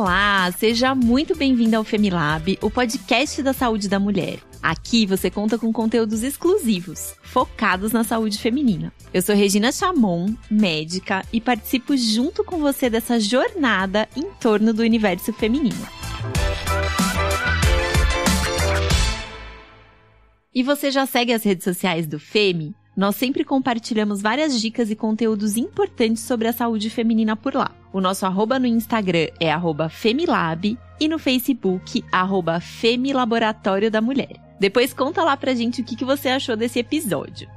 Olá, 0.00 0.50
seja 0.52 0.94
muito 0.94 1.36
bem-vindo 1.36 1.76
ao 1.76 1.84
Femilab, 1.84 2.58
o 2.62 2.70
podcast 2.70 3.42
da 3.42 3.52
saúde 3.52 3.86
da 3.86 4.00
mulher. 4.00 4.38
Aqui 4.62 5.04
você 5.04 5.30
conta 5.30 5.58
com 5.58 5.70
conteúdos 5.70 6.22
exclusivos, 6.22 7.14
focados 7.22 7.92
na 7.92 8.02
saúde 8.02 8.38
feminina. 8.38 8.90
Eu 9.12 9.20
sou 9.20 9.34
Regina 9.34 9.70
Chamon, 9.70 10.34
médica, 10.50 11.22
e 11.30 11.38
participo 11.38 11.94
junto 11.98 12.42
com 12.42 12.60
você 12.60 12.88
dessa 12.88 13.20
jornada 13.20 14.08
em 14.16 14.24
torno 14.40 14.72
do 14.72 14.80
universo 14.80 15.34
feminino. 15.34 15.86
E 20.54 20.62
você 20.62 20.90
já 20.90 21.04
segue 21.04 21.34
as 21.34 21.44
redes 21.44 21.64
sociais 21.64 22.06
do 22.06 22.18
Femi? 22.18 22.74
Nós 22.96 23.16
sempre 23.16 23.44
compartilhamos 23.44 24.20
várias 24.20 24.60
dicas 24.60 24.90
e 24.90 24.96
conteúdos 24.96 25.56
importantes 25.56 26.22
sobre 26.22 26.48
a 26.48 26.52
saúde 26.52 26.90
feminina 26.90 27.36
por 27.36 27.54
lá. 27.54 27.70
O 27.92 28.00
nosso 28.00 28.26
arroba 28.26 28.58
no 28.58 28.66
Instagram 28.66 29.28
é 29.38 29.50
arroba 29.50 29.88
Femilab 29.88 30.76
e 31.00 31.08
no 31.08 31.18
Facebook, 31.18 32.04
arroba 32.12 32.60
Femilaboratório 32.60 33.90
da 33.90 34.00
Mulher. 34.00 34.36
Depois 34.58 34.92
conta 34.92 35.24
lá 35.24 35.36
pra 35.36 35.54
gente 35.54 35.80
o 35.80 35.84
que, 35.84 35.96
que 35.96 36.04
você 36.04 36.28
achou 36.28 36.56
desse 36.56 36.78
episódio. 36.78 37.48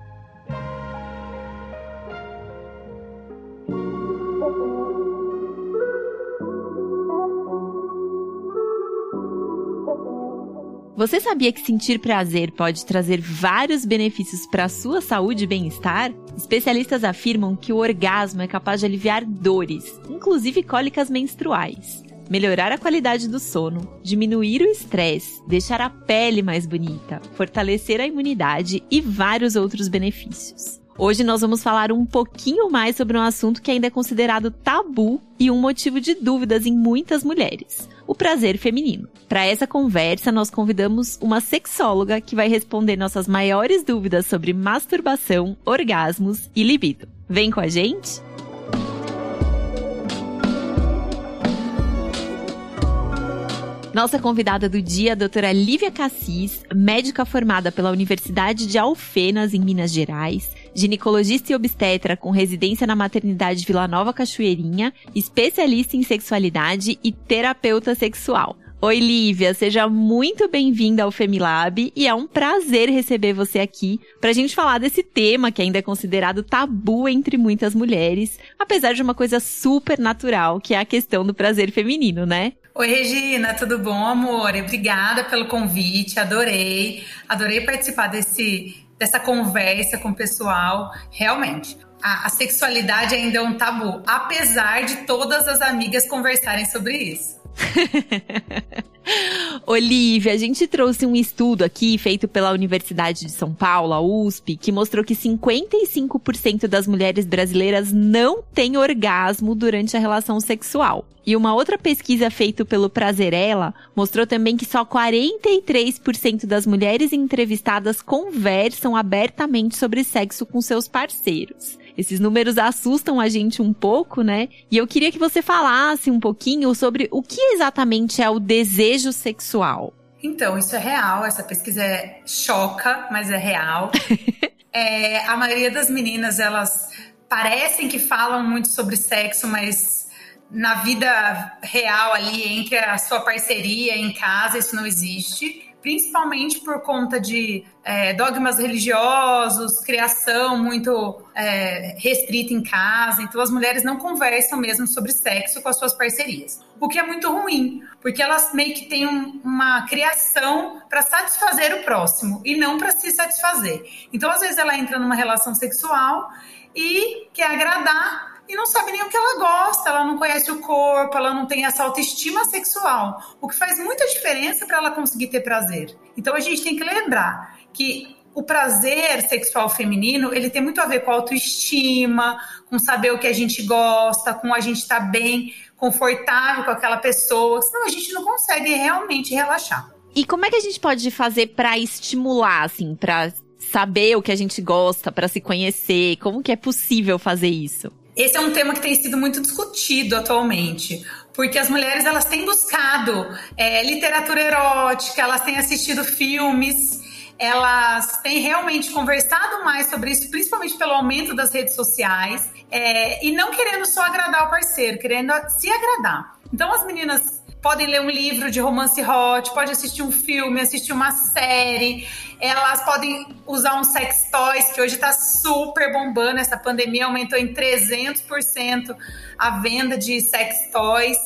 Você 10.95 11.19
sabia 11.19 11.51
que 11.51 11.65
sentir 11.65 11.97
prazer 11.97 12.51
pode 12.51 12.85
trazer 12.85 13.19
vários 13.19 13.83
benefícios 13.83 14.45
para 14.45 14.65
a 14.65 14.69
sua 14.69 15.01
saúde 15.01 15.43
e 15.43 15.47
bem-estar? 15.47 16.13
Especialistas 16.37 17.03
afirmam 17.03 17.55
que 17.55 17.73
o 17.73 17.77
orgasmo 17.77 18.43
é 18.43 18.47
capaz 18.47 18.79
de 18.79 18.85
aliviar 18.85 19.25
dores, 19.25 19.99
inclusive 20.07 20.61
cólicas 20.61 21.09
menstruais, 21.09 22.03
melhorar 22.29 22.71
a 22.71 22.77
qualidade 22.77 23.27
do 23.27 23.39
sono, 23.39 23.89
diminuir 24.03 24.61
o 24.61 24.69
estresse, 24.69 25.41
deixar 25.47 25.81
a 25.81 25.89
pele 25.89 26.43
mais 26.43 26.67
bonita, 26.67 27.19
fortalecer 27.33 27.99
a 27.99 28.05
imunidade 28.05 28.83
e 28.91 29.01
vários 29.01 29.55
outros 29.55 29.87
benefícios. 29.87 30.79
Hoje 30.95 31.23
nós 31.23 31.41
vamos 31.41 31.63
falar 31.63 31.91
um 31.91 32.05
pouquinho 32.05 32.69
mais 32.69 32.95
sobre 32.95 33.17
um 33.17 33.21
assunto 33.21 33.63
que 33.63 33.71
ainda 33.71 33.87
é 33.87 33.89
considerado 33.89 34.51
tabu 34.51 35.19
e 35.39 35.49
um 35.49 35.59
motivo 35.59 35.99
de 35.99 36.13
dúvidas 36.13 36.67
em 36.67 36.77
muitas 36.77 37.23
mulheres: 37.23 37.89
o 38.05 38.15
prazer 38.15 38.57
feminino. 38.57 39.07
Para 39.27 39.45
essa 39.45 39.65
conversa, 39.65 40.31
nós 40.31 40.49
convidamos 40.49 41.17
uma 41.21 41.41
sexóloga 41.41 42.21
que 42.21 42.35
vai 42.35 42.47
responder 42.47 42.95
nossas 42.97 43.27
maiores 43.27 43.83
dúvidas 43.83 44.25
sobre 44.25 44.53
masturbação, 44.53 45.57
orgasmos 45.65 46.49
e 46.55 46.63
libido. 46.63 47.07
Vem 47.27 47.49
com 47.49 47.59
a 47.59 47.67
gente? 47.67 48.21
Nossa 53.93 54.17
convidada 54.17 54.67
do 54.67 54.81
dia, 54.81 55.11
a 55.11 55.15
doutora 55.15 55.51
Lívia 55.53 55.91
Cassis, 55.91 56.63
médica 56.73 57.25
formada 57.25 57.71
pela 57.71 57.91
Universidade 57.91 58.65
de 58.65 58.75
Alfenas, 58.79 59.53
em 59.53 59.59
Minas 59.59 59.93
Gerais, 59.93 60.49
ginecologista 60.73 61.51
e 61.51 61.55
obstetra 61.55 62.17
com 62.17 62.31
residência 62.31 62.87
na 62.87 62.95
maternidade 62.95 63.65
Vila 63.65 63.87
Nova 63.87 64.13
Cachoeirinha, 64.13 64.93
especialista 65.13 65.95
em 65.95 66.03
sexualidade 66.03 66.99
e 67.03 67.11
terapeuta 67.11 67.95
sexual. 67.95 68.57
Oi, 68.81 68.99
Lívia, 68.99 69.53
seja 69.53 69.87
muito 69.87 70.49
bem-vinda 70.49 71.03
ao 71.03 71.11
Femilab 71.11 71.93
e 71.95 72.05
é 72.05 72.13
um 72.13 72.27
prazer 72.27 72.89
receber 72.89 73.31
você 73.31 73.59
aqui 73.59 73.97
para 74.19 74.31
a 74.31 74.33
gente 74.33 74.53
falar 74.53 74.77
desse 74.77 75.01
tema 75.01 75.53
que 75.53 75.61
ainda 75.61 75.79
é 75.79 75.81
considerado 75.81 76.43
tabu 76.43 77.07
entre 77.07 77.37
muitas 77.37 77.73
mulheres, 77.73 78.37
apesar 78.59 78.93
de 78.93 79.01
uma 79.01 79.13
coisa 79.13 79.39
super 79.39 79.97
natural, 79.97 80.59
que 80.59 80.73
é 80.73 80.79
a 80.79 80.83
questão 80.83 81.25
do 81.25 81.33
prazer 81.33 81.71
feminino, 81.71 82.25
né? 82.25 82.51
Oi, 82.75 82.87
Regina, 82.87 83.53
tudo 83.53 83.79
bom, 83.79 84.05
amor? 84.05 84.53
Obrigada 84.53 85.23
pelo 85.23 85.45
convite, 85.45 86.19
adorei. 86.19 87.05
Adorei 87.29 87.61
participar 87.61 88.07
desse, 88.07 88.75
dessa 89.03 89.19
conversa 89.19 89.97
com 89.97 90.09
o 90.09 90.15
pessoal. 90.15 90.93
Realmente, 91.11 91.77
a, 92.01 92.25
a 92.25 92.29
sexualidade 92.29 93.13
ainda 93.13 93.39
é 93.39 93.41
um 93.41 93.57
tabu, 93.57 94.01
apesar 94.07 94.85
de 94.85 94.95
todas 95.05 95.45
as 95.45 95.61
amigas 95.61 96.07
conversarem 96.07 96.65
sobre 96.65 96.95
isso. 96.97 97.42
Olivia, 99.65 100.33
a 100.33 100.37
gente 100.37 100.65
trouxe 100.67 101.05
um 101.05 101.15
estudo 101.15 101.63
aqui 101.63 101.97
feito 101.97 102.27
pela 102.27 102.51
Universidade 102.51 103.25
de 103.25 103.31
São 103.31 103.53
Paulo, 103.53 103.93
a 103.93 104.01
USP, 104.01 104.55
que 104.55 104.71
mostrou 104.71 105.03
que 105.03 105.15
55% 105.15 106.67
das 106.67 106.87
mulheres 106.87 107.25
brasileiras 107.25 107.91
não 107.91 108.41
têm 108.53 108.77
orgasmo 108.77 109.53
durante 109.53 109.95
a 109.95 109.99
relação 109.99 110.39
sexual. 110.39 111.05
E 111.25 111.35
uma 111.37 111.53
outra 111.53 111.77
pesquisa 111.77 112.29
feita 112.29 112.65
pelo 112.65 112.89
Prazerela 112.89 113.73
mostrou 113.95 114.27
também 114.27 114.57
que 114.57 114.65
só 114.65 114.83
43% 114.85 116.45
das 116.45 116.65
mulheres 116.65 117.13
entrevistadas 117.13 118.01
conversam 118.01 118.95
abertamente 118.95 119.77
sobre 119.77 120.03
sexo 120.03 120.45
com 120.45 120.59
seus 120.61 120.87
parceiros. 120.87 121.77
Esses 121.97 122.19
números 122.19 122.57
assustam 122.57 123.19
a 123.19 123.29
gente 123.29 123.61
um 123.61 123.71
pouco, 123.71 124.21
né? 124.21 124.49
E 124.69 124.77
eu 124.77 124.87
queria 124.87 125.11
que 125.11 125.19
você 125.19 125.41
falasse 125.41 126.09
um 126.09 126.19
pouquinho 126.19 126.73
sobre 126.73 127.07
o 127.11 127.21
que 127.21 127.42
exatamente 127.51 128.21
é 128.21 128.29
o 128.29 128.39
desejo 128.39 129.11
sexual. 129.11 129.93
Então, 130.21 130.57
isso 130.57 130.75
é 130.75 130.79
real, 130.79 131.25
essa 131.25 131.43
pesquisa 131.43 131.83
é 131.83 132.21
choca, 132.25 133.07
mas 133.11 133.29
é 133.29 133.37
real. 133.37 133.91
é, 134.71 135.25
a 135.25 135.35
maioria 135.35 135.69
das 135.69 135.89
meninas, 135.89 136.39
elas 136.39 136.89
parecem 137.27 137.89
que 137.89 137.99
falam 137.99 138.41
muito 138.43 138.69
sobre 138.69 138.95
sexo, 138.95 139.47
mas 139.47 140.07
na 140.49 140.75
vida 140.75 141.57
real 141.61 142.13
ali, 142.13 142.59
entre 142.59 142.77
a 142.77 142.97
sua 142.97 143.21
parceria 143.21 143.97
em 143.97 144.13
casa, 144.13 144.57
isso 144.57 144.75
não 144.75 144.85
existe 144.85 145.72
principalmente 145.83 146.61
por 146.61 146.81
conta 146.81 147.19
de 147.19 147.65
é, 147.83 148.13
dogmas 148.13 148.57
religiosos, 148.57 149.81
criação 149.81 150.57
muito 150.57 151.21
é, 151.35 151.97
restrita 151.99 152.53
em 152.53 152.63
casa. 152.63 153.21
Então, 153.21 153.41
as 153.41 153.51
mulheres 153.51 153.83
não 153.83 153.97
conversam 153.97 154.57
mesmo 154.57 154.87
sobre 154.87 155.11
sexo 155.11 155.61
com 155.61 155.67
as 155.67 155.77
suas 155.77 155.93
parcerias. 155.93 156.61
O 156.79 156.87
que 156.87 156.97
é 156.97 157.03
muito 157.03 157.29
ruim, 157.29 157.83
porque 158.01 158.23
elas 158.23 158.53
meio 158.53 158.73
que 158.73 158.85
têm 158.85 159.05
um, 159.05 159.41
uma 159.43 159.85
criação 159.85 160.81
para 160.89 161.01
satisfazer 161.01 161.75
o 161.75 161.83
próximo 161.83 162.41
e 162.45 162.55
não 162.55 162.77
para 162.77 162.91
se 162.91 163.11
satisfazer. 163.11 163.83
Então, 164.13 164.31
às 164.31 164.39
vezes, 164.39 164.57
ela 164.57 164.77
entra 164.77 164.97
numa 164.97 165.15
relação 165.15 165.53
sexual 165.53 166.31
e 166.73 167.27
quer 167.33 167.51
agradar 167.51 168.32
e 168.47 168.55
não 168.55 168.65
sabe 168.65 168.91
nem 168.91 169.03
o 169.03 169.09
que 169.09 169.17
ela 169.17 169.39
gosta, 169.39 169.89
ela 169.89 170.03
não 170.03 170.17
conhece 170.17 170.51
o 170.51 170.59
corpo, 170.59 171.17
ela 171.17 171.33
não 171.33 171.45
tem 171.45 171.65
essa 171.65 171.83
autoestima 171.83 172.45
sexual, 172.45 173.19
o 173.41 173.47
que 173.47 173.55
faz 173.55 173.79
muita 173.79 174.05
diferença 174.07 174.65
para 174.65 174.77
ela 174.77 174.91
conseguir 174.91 175.27
ter 175.27 175.41
prazer. 175.41 175.95
Então 176.17 176.35
a 176.35 176.39
gente 176.39 176.61
tem 176.61 176.75
que 176.75 176.83
lembrar 176.83 177.57
que 177.71 178.17
o 178.35 178.43
prazer 178.43 179.21
sexual 179.27 179.69
feminino, 179.69 180.33
ele 180.33 180.49
tem 180.49 180.61
muito 180.61 180.81
a 180.81 180.85
ver 180.85 181.01
com 181.01 181.11
autoestima, 181.11 182.39
com 182.67 182.79
saber 182.79 183.13
o 183.13 183.19
que 183.19 183.27
a 183.27 183.33
gente 183.33 183.61
gosta, 183.63 184.33
com 184.33 184.53
a 184.53 184.59
gente 184.59 184.79
estar 184.79 184.99
tá 184.99 185.05
bem, 185.05 185.53
confortável 185.77 186.63
com 186.63 186.71
aquela 186.71 186.97
pessoa, 186.97 187.61
senão 187.61 187.85
a 187.85 187.89
gente 187.89 188.11
não 188.11 188.23
consegue 188.23 188.73
realmente 188.73 189.33
relaxar. 189.33 189.91
E 190.15 190.25
como 190.25 190.45
é 190.45 190.49
que 190.49 190.55
a 190.55 190.61
gente 190.61 190.79
pode 190.79 191.09
fazer 191.11 191.47
para 191.47 191.77
estimular, 191.77 192.63
assim, 192.63 192.95
para 192.95 193.33
saber 193.59 194.15
o 194.15 194.21
que 194.21 194.31
a 194.31 194.35
gente 194.35 194.61
gosta, 194.61 195.11
para 195.11 195.27
se 195.27 195.41
conhecer? 195.41 196.17
Como 196.17 196.41
que 196.41 196.51
é 196.51 196.55
possível 196.55 197.17
fazer 197.17 197.49
isso? 197.49 197.91
Esse 198.15 198.37
é 198.37 198.39
um 198.39 198.51
tema 198.51 198.73
que 198.73 198.81
tem 198.81 198.93
sido 198.95 199.17
muito 199.17 199.41
discutido 199.41 200.15
atualmente, 200.15 201.05
porque 201.33 201.57
as 201.57 201.69
mulheres 201.69 202.05
elas 202.05 202.25
têm 202.25 202.45
buscado 202.45 203.27
é, 203.57 203.83
literatura 203.83 204.39
erótica, 204.39 205.21
elas 205.21 205.41
têm 205.41 205.57
assistido 205.57 206.03
filmes, 206.03 207.01
elas 207.39 208.17
têm 208.21 208.39
realmente 208.39 208.91
conversado 208.91 209.63
mais 209.65 209.87
sobre 209.87 210.11
isso, 210.11 210.29
principalmente 210.29 210.77
pelo 210.77 210.91
aumento 210.91 211.35
das 211.35 211.51
redes 211.51 211.73
sociais, 211.73 212.49
é, 212.69 213.25
e 213.25 213.31
não 213.31 213.51
querendo 213.51 213.85
só 213.85 214.03
agradar 214.03 214.47
o 214.47 214.49
parceiro, 214.49 214.99
querendo 214.99 215.33
se 215.49 215.69
agradar. 215.69 216.37
Então 216.53 216.71
as 216.71 216.85
meninas 216.85 217.42
podem 217.63 217.87
ler 217.87 218.01
um 218.01 218.09
livro 218.09 218.51
de 218.51 218.59
romance 218.59 219.01
hot, 219.01 219.53
pode 219.53 219.71
assistir 219.71 220.03
um 220.03 220.11
filme, 220.11 220.59
assistir 220.59 220.91
uma 220.91 221.11
série, 221.11 222.05
elas 222.37 222.83
podem 222.83 223.25
usar 223.47 223.79
um 223.79 223.85
sex 223.85 224.29
toys, 224.29 224.65
que 224.73 224.81
hoje 224.81 224.95
está 224.95 225.13
super 225.13 225.93
bombando, 225.93 226.39
essa 226.39 226.57
pandemia 226.57 227.05
aumentou 227.05 227.39
em 227.39 227.53
300% 227.53 228.93
a 229.39 229.61
venda 229.61 229.97
de 229.97 230.19
sex 230.19 230.71
toys, 230.73 231.17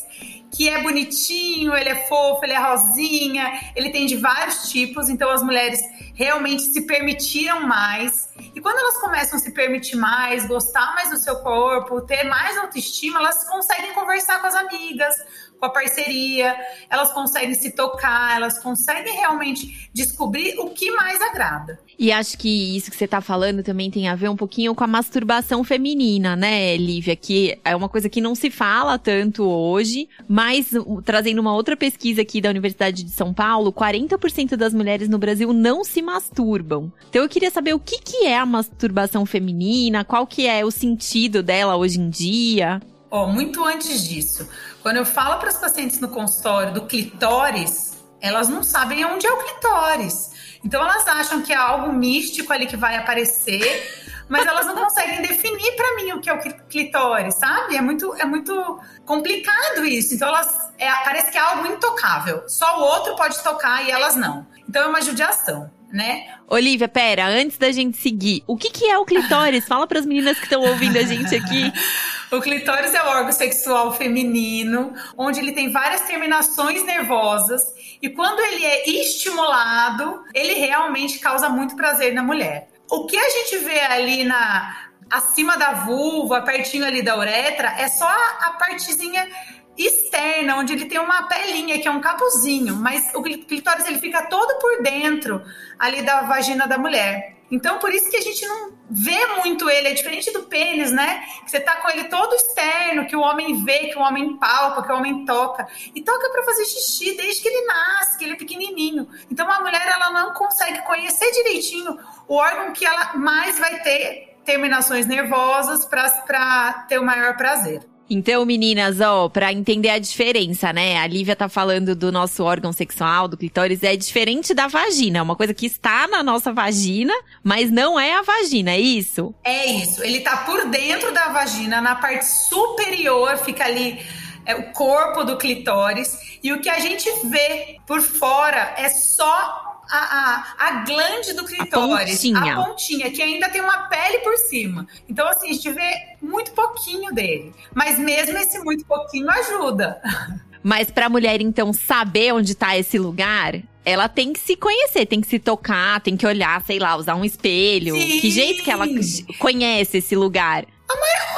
que 0.51 0.69
é 0.69 0.81
bonitinho, 0.83 1.75
ele 1.75 1.89
é 1.89 2.07
fofo, 2.07 2.45
ele 2.45 2.53
é 2.53 2.59
rosinha, 2.59 3.71
ele 3.75 3.89
tem 3.89 4.05
de 4.05 4.15
vários 4.15 4.69
tipos, 4.69 5.09
então 5.09 5.31
as 5.31 5.41
mulheres 5.41 5.81
realmente 6.13 6.63
se 6.63 6.81
permitiram 6.81 7.61
mais. 7.61 8.29
E 8.55 8.59
quando 8.59 8.79
elas 8.79 8.97
começam 8.97 9.37
a 9.37 9.41
se 9.41 9.51
permitir 9.51 9.95
mais, 9.95 10.47
gostar 10.47 10.95
mais 10.95 11.11
do 11.11 11.17
seu 11.17 11.37
corpo, 11.37 12.01
ter 12.01 12.23
mais 12.23 12.57
autoestima, 12.57 13.19
elas 13.19 13.47
conseguem 13.47 13.93
conversar 13.93 14.39
com 14.39 14.47
as 14.47 14.55
amigas, 14.55 15.15
com 15.59 15.65
a 15.65 15.69
parceria, 15.69 16.55
elas 16.89 17.11
conseguem 17.11 17.55
se 17.55 17.71
tocar, 17.71 18.35
elas 18.35 18.59
conseguem 18.59 19.13
realmente 19.13 19.89
descobrir 19.93 20.57
o 20.59 20.69
que 20.69 20.91
mais 20.91 21.21
agrada. 21.21 21.79
E 21.97 22.11
acho 22.11 22.37
que 22.37 22.77
isso 22.77 22.91
que 22.91 22.97
você 22.97 23.05
está 23.05 23.21
falando 23.21 23.63
também 23.63 23.89
tem 23.89 24.07
a 24.07 24.15
ver 24.15 24.29
um 24.29 24.35
pouquinho 24.35 24.75
com 24.75 24.83
a 24.83 24.87
masturbação 24.87 25.63
feminina, 25.63 26.35
né, 26.35 26.77
Lívia? 26.77 27.15
Que 27.15 27.57
é 27.65 27.75
uma 27.75 27.89
coisa 27.89 28.07
que 28.07 28.21
não 28.21 28.35
se 28.35 28.51
fala 28.51 28.99
tanto 28.99 29.43
hoje, 29.43 30.07
mas 30.27 30.71
trazendo 31.03 31.39
uma 31.39 31.53
outra 31.53 31.75
pesquisa 31.75 32.21
aqui 32.21 32.39
da 32.39 32.49
Universidade 32.49 33.03
de 33.03 33.11
São 33.11 33.33
Paulo, 33.33 33.73
40% 33.73 34.55
das 34.55 34.73
mulheres 34.73 35.09
no 35.09 35.17
Brasil 35.17 35.51
não 35.51 35.83
se 35.83 36.01
masturbam. 36.01 36.91
Então 37.09 37.23
eu 37.23 37.29
queria 37.29 37.49
saber 37.49 37.73
o 37.73 37.79
que, 37.79 37.99
que 37.99 38.25
é 38.25 38.37
a 38.37 38.45
masturbação 38.45 39.25
feminina, 39.25 40.05
qual 40.05 40.27
que 40.27 40.45
é 40.45 40.63
o 40.63 40.69
sentido 40.69 41.41
dela 41.41 41.75
hoje 41.75 41.99
em 41.99 42.09
dia. 42.09 42.79
Ó, 43.09 43.23
oh, 43.23 43.27
muito 43.27 43.63
antes 43.63 44.07
disso, 44.07 44.47
quando 44.87 44.95
eu 44.95 45.05
falo 45.05 45.37
para 45.37 45.49
as 45.49 45.57
pacientes 45.57 45.99
no 45.99 46.07
consultório 46.07 46.73
do 46.73 46.85
clitóris, 46.85 48.01
elas 48.21 48.47
não 48.47 48.63
sabem 48.63 49.03
onde 49.03 49.27
é 49.27 49.29
o 49.33 49.37
clitóris. 49.37 50.31
Então 50.63 50.81
elas 50.81 51.05
acham 51.05 51.41
que 51.41 51.51
é 51.51 51.57
algo 51.57 51.91
místico 51.91 52.53
ali 52.53 52.65
que 52.65 52.77
vai 52.77 52.95
aparecer, 52.95 54.15
mas 54.29 54.47
elas 54.47 54.65
não 54.65 54.75
conseguem 54.75 55.21
definir 55.21 55.75
para 55.75 55.95
mim 55.97 56.13
o 56.13 56.21
que 56.21 56.29
é 56.29 56.33
o 56.33 56.39
clitóris, 56.69 57.35
sabe? 57.35 57.75
É 57.75 57.81
muito, 57.81 58.15
é 58.15 58.23
muito 58.23 58.79
complicado 59.05 59.83
isso. 59.83 60.13
Então 60.13 60.29
elas 60.29 60.71
é, 60.77 60.89
parece 61.03 61.31
que 61.31 61.37
é 61.37 61.41
algo 61.41 61.67
intocável. 61.67 62.47
Só 62.47 62.79
o 62.79 62.83
outro 62.83 63.13
pode 63.17 63.37
tocar 63.43 63.85
e 63.85 63.91
elas 63.91 64.15
não. 64.15 64.47
Então 64.69 64.83
é 64.83 64.87
uma 64.87 65.01
judiação 65.01 65.69
né? 65.91 66.25
Olivia, 66.47 66.87
pera, 66.87 67.27
antes 67.27 67.57
da 67.57 67.71
gente 67.71 67.97
seguir, 67.97 68.43
o 68.45 68.57
que, 68.57 68.69
que 68.69 68.85
é 68.85 68.97
o 68.97 69.05
clitóris? 69.05 69.65
Fala 69.65 69.87
para 69.87 69.99
as 69.99 70.05
meninas 70.05 70.37
que 70.37 70.43
estão 70.43 70.61
ouvindo 70.61 70.97
a 70.97 71.03
gente 71.03 71.33
aqui. 71.35 71.71
o 72.31 72.41
clitóris 72.41 72.93
é 72.93 73.01
o 73.01 73.07
órgão 73.07 73.31
sexual 73.31 73.93
feminino, 73.93 74.93
onde 75.17 75.39
ele 75.39 75.53
tem 75.53 75.71
várias 75.71 76.01
terminações 76.01 76.83
nervosas 76.83 77.63
e 78.01 78.09
quando 78.09 78.39
ele 78.39 78.65
é 78.65 78.89
estimulado, 78.89 80.23
ele 80.33 80.53
realmente 80.53 81.19
causa 81.19 81.49
muito 81.49 81.75
prazer 81.75 82.13
na 82.13 82.21
mulher. 82.21 82.69
O 82.89 83.05
que 83.05 83.17
a 83.17 83.29
gente 83.29 83.57
vê 83.57 83.79
ali 83.79 84.23
na 84.23 84.87
acima 85.09 85.57
da 85.57 85.71
vulva, 85.71 86.41
pertinho 86.41 86.85
ali 86.85 87.01
da 87.01 87.17
uretra, 87.17 87.69
é 87.79 87.87
só 87.87 88.05
a, 88.05 88.51
partezinha 88.59 89.27
externa, 89.77 90.57
onde 90.57 90.73
ele 90.73 90.85
tem 90.85 90.99
uma 90.99 91.23
pelinha, 91.23 91.79
que 91.79 91.87
é 91.87 91.91
um 91.91 92.01
capuzinho, 92.01 92.75
mas 92.75 93.13
o 93.13 93.21
clitóris 93.21 93.87
ele 93.87 93.99
fica 93.99 94.23
todo 94.23 94.59
por 94.59 94.81
dentro 94.81 95.41
ali 95.79 96.01
da 96.01 96.21
vagina 96.21 96.67
da 96.67 96.77
mulher. 96.77 97.37
Então, 97.49 97.79
por 97.79 97.93
isso 97.93 98.09
que 98.09 98.17
a 98.17 98.21
gente 98.21 98.45
não 98.45 98.76
vê 98.89 99.25
muito 99.37 99.69
ele, 99.69 99.89
é 99.89 99.93
diferente 99.93 100.31
do 100.31 100.43
pênis, 100.43 100.91
né? 100.91 101.25
Você 101.45 101.59
tá 101.59 101.75
com 101.77 101.89
ele 101.89 102.05
todo 102.05 102.35
externo, 102.35 103.05
que 103.05 103.15
o 103.15 103.21
homem 103.21 103.63
vê, 103.63 103.87
que 103.87 103.97
o 103.97 104.01
homem 104.01 104.37
palpa, 104.37 104.83
que 104.83 104.91
o 104.91 104.95
homem 104.95 105.25
toca. 105.25 105.67
E 105.93 106.01
toca 106.01 106.29
para 106.29 106.43
fazer 106.43 106.65
xixi 106.65 107.15
desde 107.15 107.41
que 107.41 107.47
ele 107.49 107.65
nasce, 107.65 108.17
que 108.17 108.25
ele 108.25 108.33
é 108.33 108.37
pequenininho. 108.37 109.07
Então, 109.29 109.49
a 109.51 109.59
mulher, 109.59 109.85
ela 109.87 110.11
não 110.11 110.33
consegue 110.33 110.81
conhecer 110.83 111.31
direitinho 111.31 111.97
o 112.27 112.35
órgão 112.35 112.73
que 112.73 112.85
ela 112.85 113.13
mais 113.15 113.59
vai 113.59 113.81
ter 113.81 114.37
terminações 114.45 115.05
nervosas 115.05 115.85
para 115.85 116.85
ter 116.87 116.99
o 116.99 117.03
maior 117.03 117.35
prazer. 117.35 117.81
Então, 118.09 118.45
meninas, 118.45 119.01
ó, 119.01 119.27
pra 119.27 119.51
entender 119.51 119.89
a 119.89 119.99
diferença, 119.99 120.71
né? 120.71 120.97
A 120.97 121.05
Lívia 121.05 121.35
tá 121.35 121.49
falando 121.49 121.93
do 121.93 122.09
nosso 122.09 122.43
órgão 122.43 122.71
sexual, 122.71 123.27
do 123.27 123.35
clitóris, 123.35 123.83
é 123.83 123.97
diferente 123.97 124.53
da 124.53 124.67
vagina. 124.67 125.19
É 125.19 125.21
uma 125.21 125.35
coisa 125.35 125.53
que 125.53 125.65
está 125.65 126.07
na 126.07 126.23
nossa 126.23 126.53
vagina, 126.53 127.13
mas 127.43 127.69
não 127.69 127.99
é 127.99 128.13
a 128.13 128.21
vagina, 128.21 128.71
é 128.71 128.79
isso? 128.79 129.35
É 129.43 129.65
isso. 129.65 130.01
Ele 130.03 130.21
tá 130.21 130.37
por 130.37 130.69
dentro 130.69 131.13
da 131.13 131.29
vagina, 131.29 131.81
na 131.81 131.95
parte 131.95 132.25
superior, 132.25 133.37
fica 133.39 133.65
ali 133.65 133.99
é, 134.45 134.55
o 134.55 134.71
corpo 134.71 135.25
do 135.25 135.37
clitóris. 135.37 136.39
E 136.41 136.53
o 136.53 136.61
que 136.61 136.69
a 136.69 136.79
gente 136.79 137.09
vê 137.25 137.77
por 137.85 138.01
fora 138.01 138.73
é 138.77 138.87
só 138.87 139.66
a, 139.89 140.55
a, 140.59 140.67
a 140.67 140.71
glande 140.85 141.33
do 141.33 141.45
clitóris, 141.45 142.13
a 142.13 142.33
pontinha. 142.33 142.53
a 142.53 142.65
pontinha, 142.65 143.11
que 143.11 143.21
ainda 143.21 143.49
tem 143.49 143.61
uma 143.61 143.87
pele 143.87 144.19
por 144.19 144.35
cima. 144.37 144.87
Então, 145.09 145.27
assim, 145.27 145.49
a 145.49 145.53
gente 145.53 145.71
vê 145.71 145.91
muito 146.21 146.51
pouquinho 146.51 147.13
dele. 147.13 147.53
Mas 147.73 147.97
mesmo 147.97 148.37
esse 148.37 148.59
muito 148.59 148.85
pouquinho 148.85 149.29
ajuda. 149.29 150.01
Mas 150.63 150.91
pra 150.91 151.09
mulher, 151.09 151.41
então, 151.41 151.71
saber 151.71 152.33
onde 152.33 152.53
tá 152.53 152.77
esse 152.77 152.97
lugar, 152.97 153.61
ela 153.85 154.09
tem 154.09 154.33
que 154.33 154.39
se 154.39 154.55
conhecer, 154.57 155.05
tem 155.05 155.21
que 155.21 155.27
se 155.27 155.39
tocar, 155.39 156.01
tem 156.01 156.17
que 156.17 156.25
olhar, 156.25 156.61
sei 156.63 156.77
lá, 156.77 156.95
usar 156.97 157.15
um 157.15 157.23
espelho. 157.23 157.95
Sim. 157.95 158.19
Que 158.19 158.29
jeito 158.29 158.63
que 158.63 158.69
ela 158.69 158.85
conhece 159.39 159.99
esse 159.99 160.15
lugar? 160.15 160.65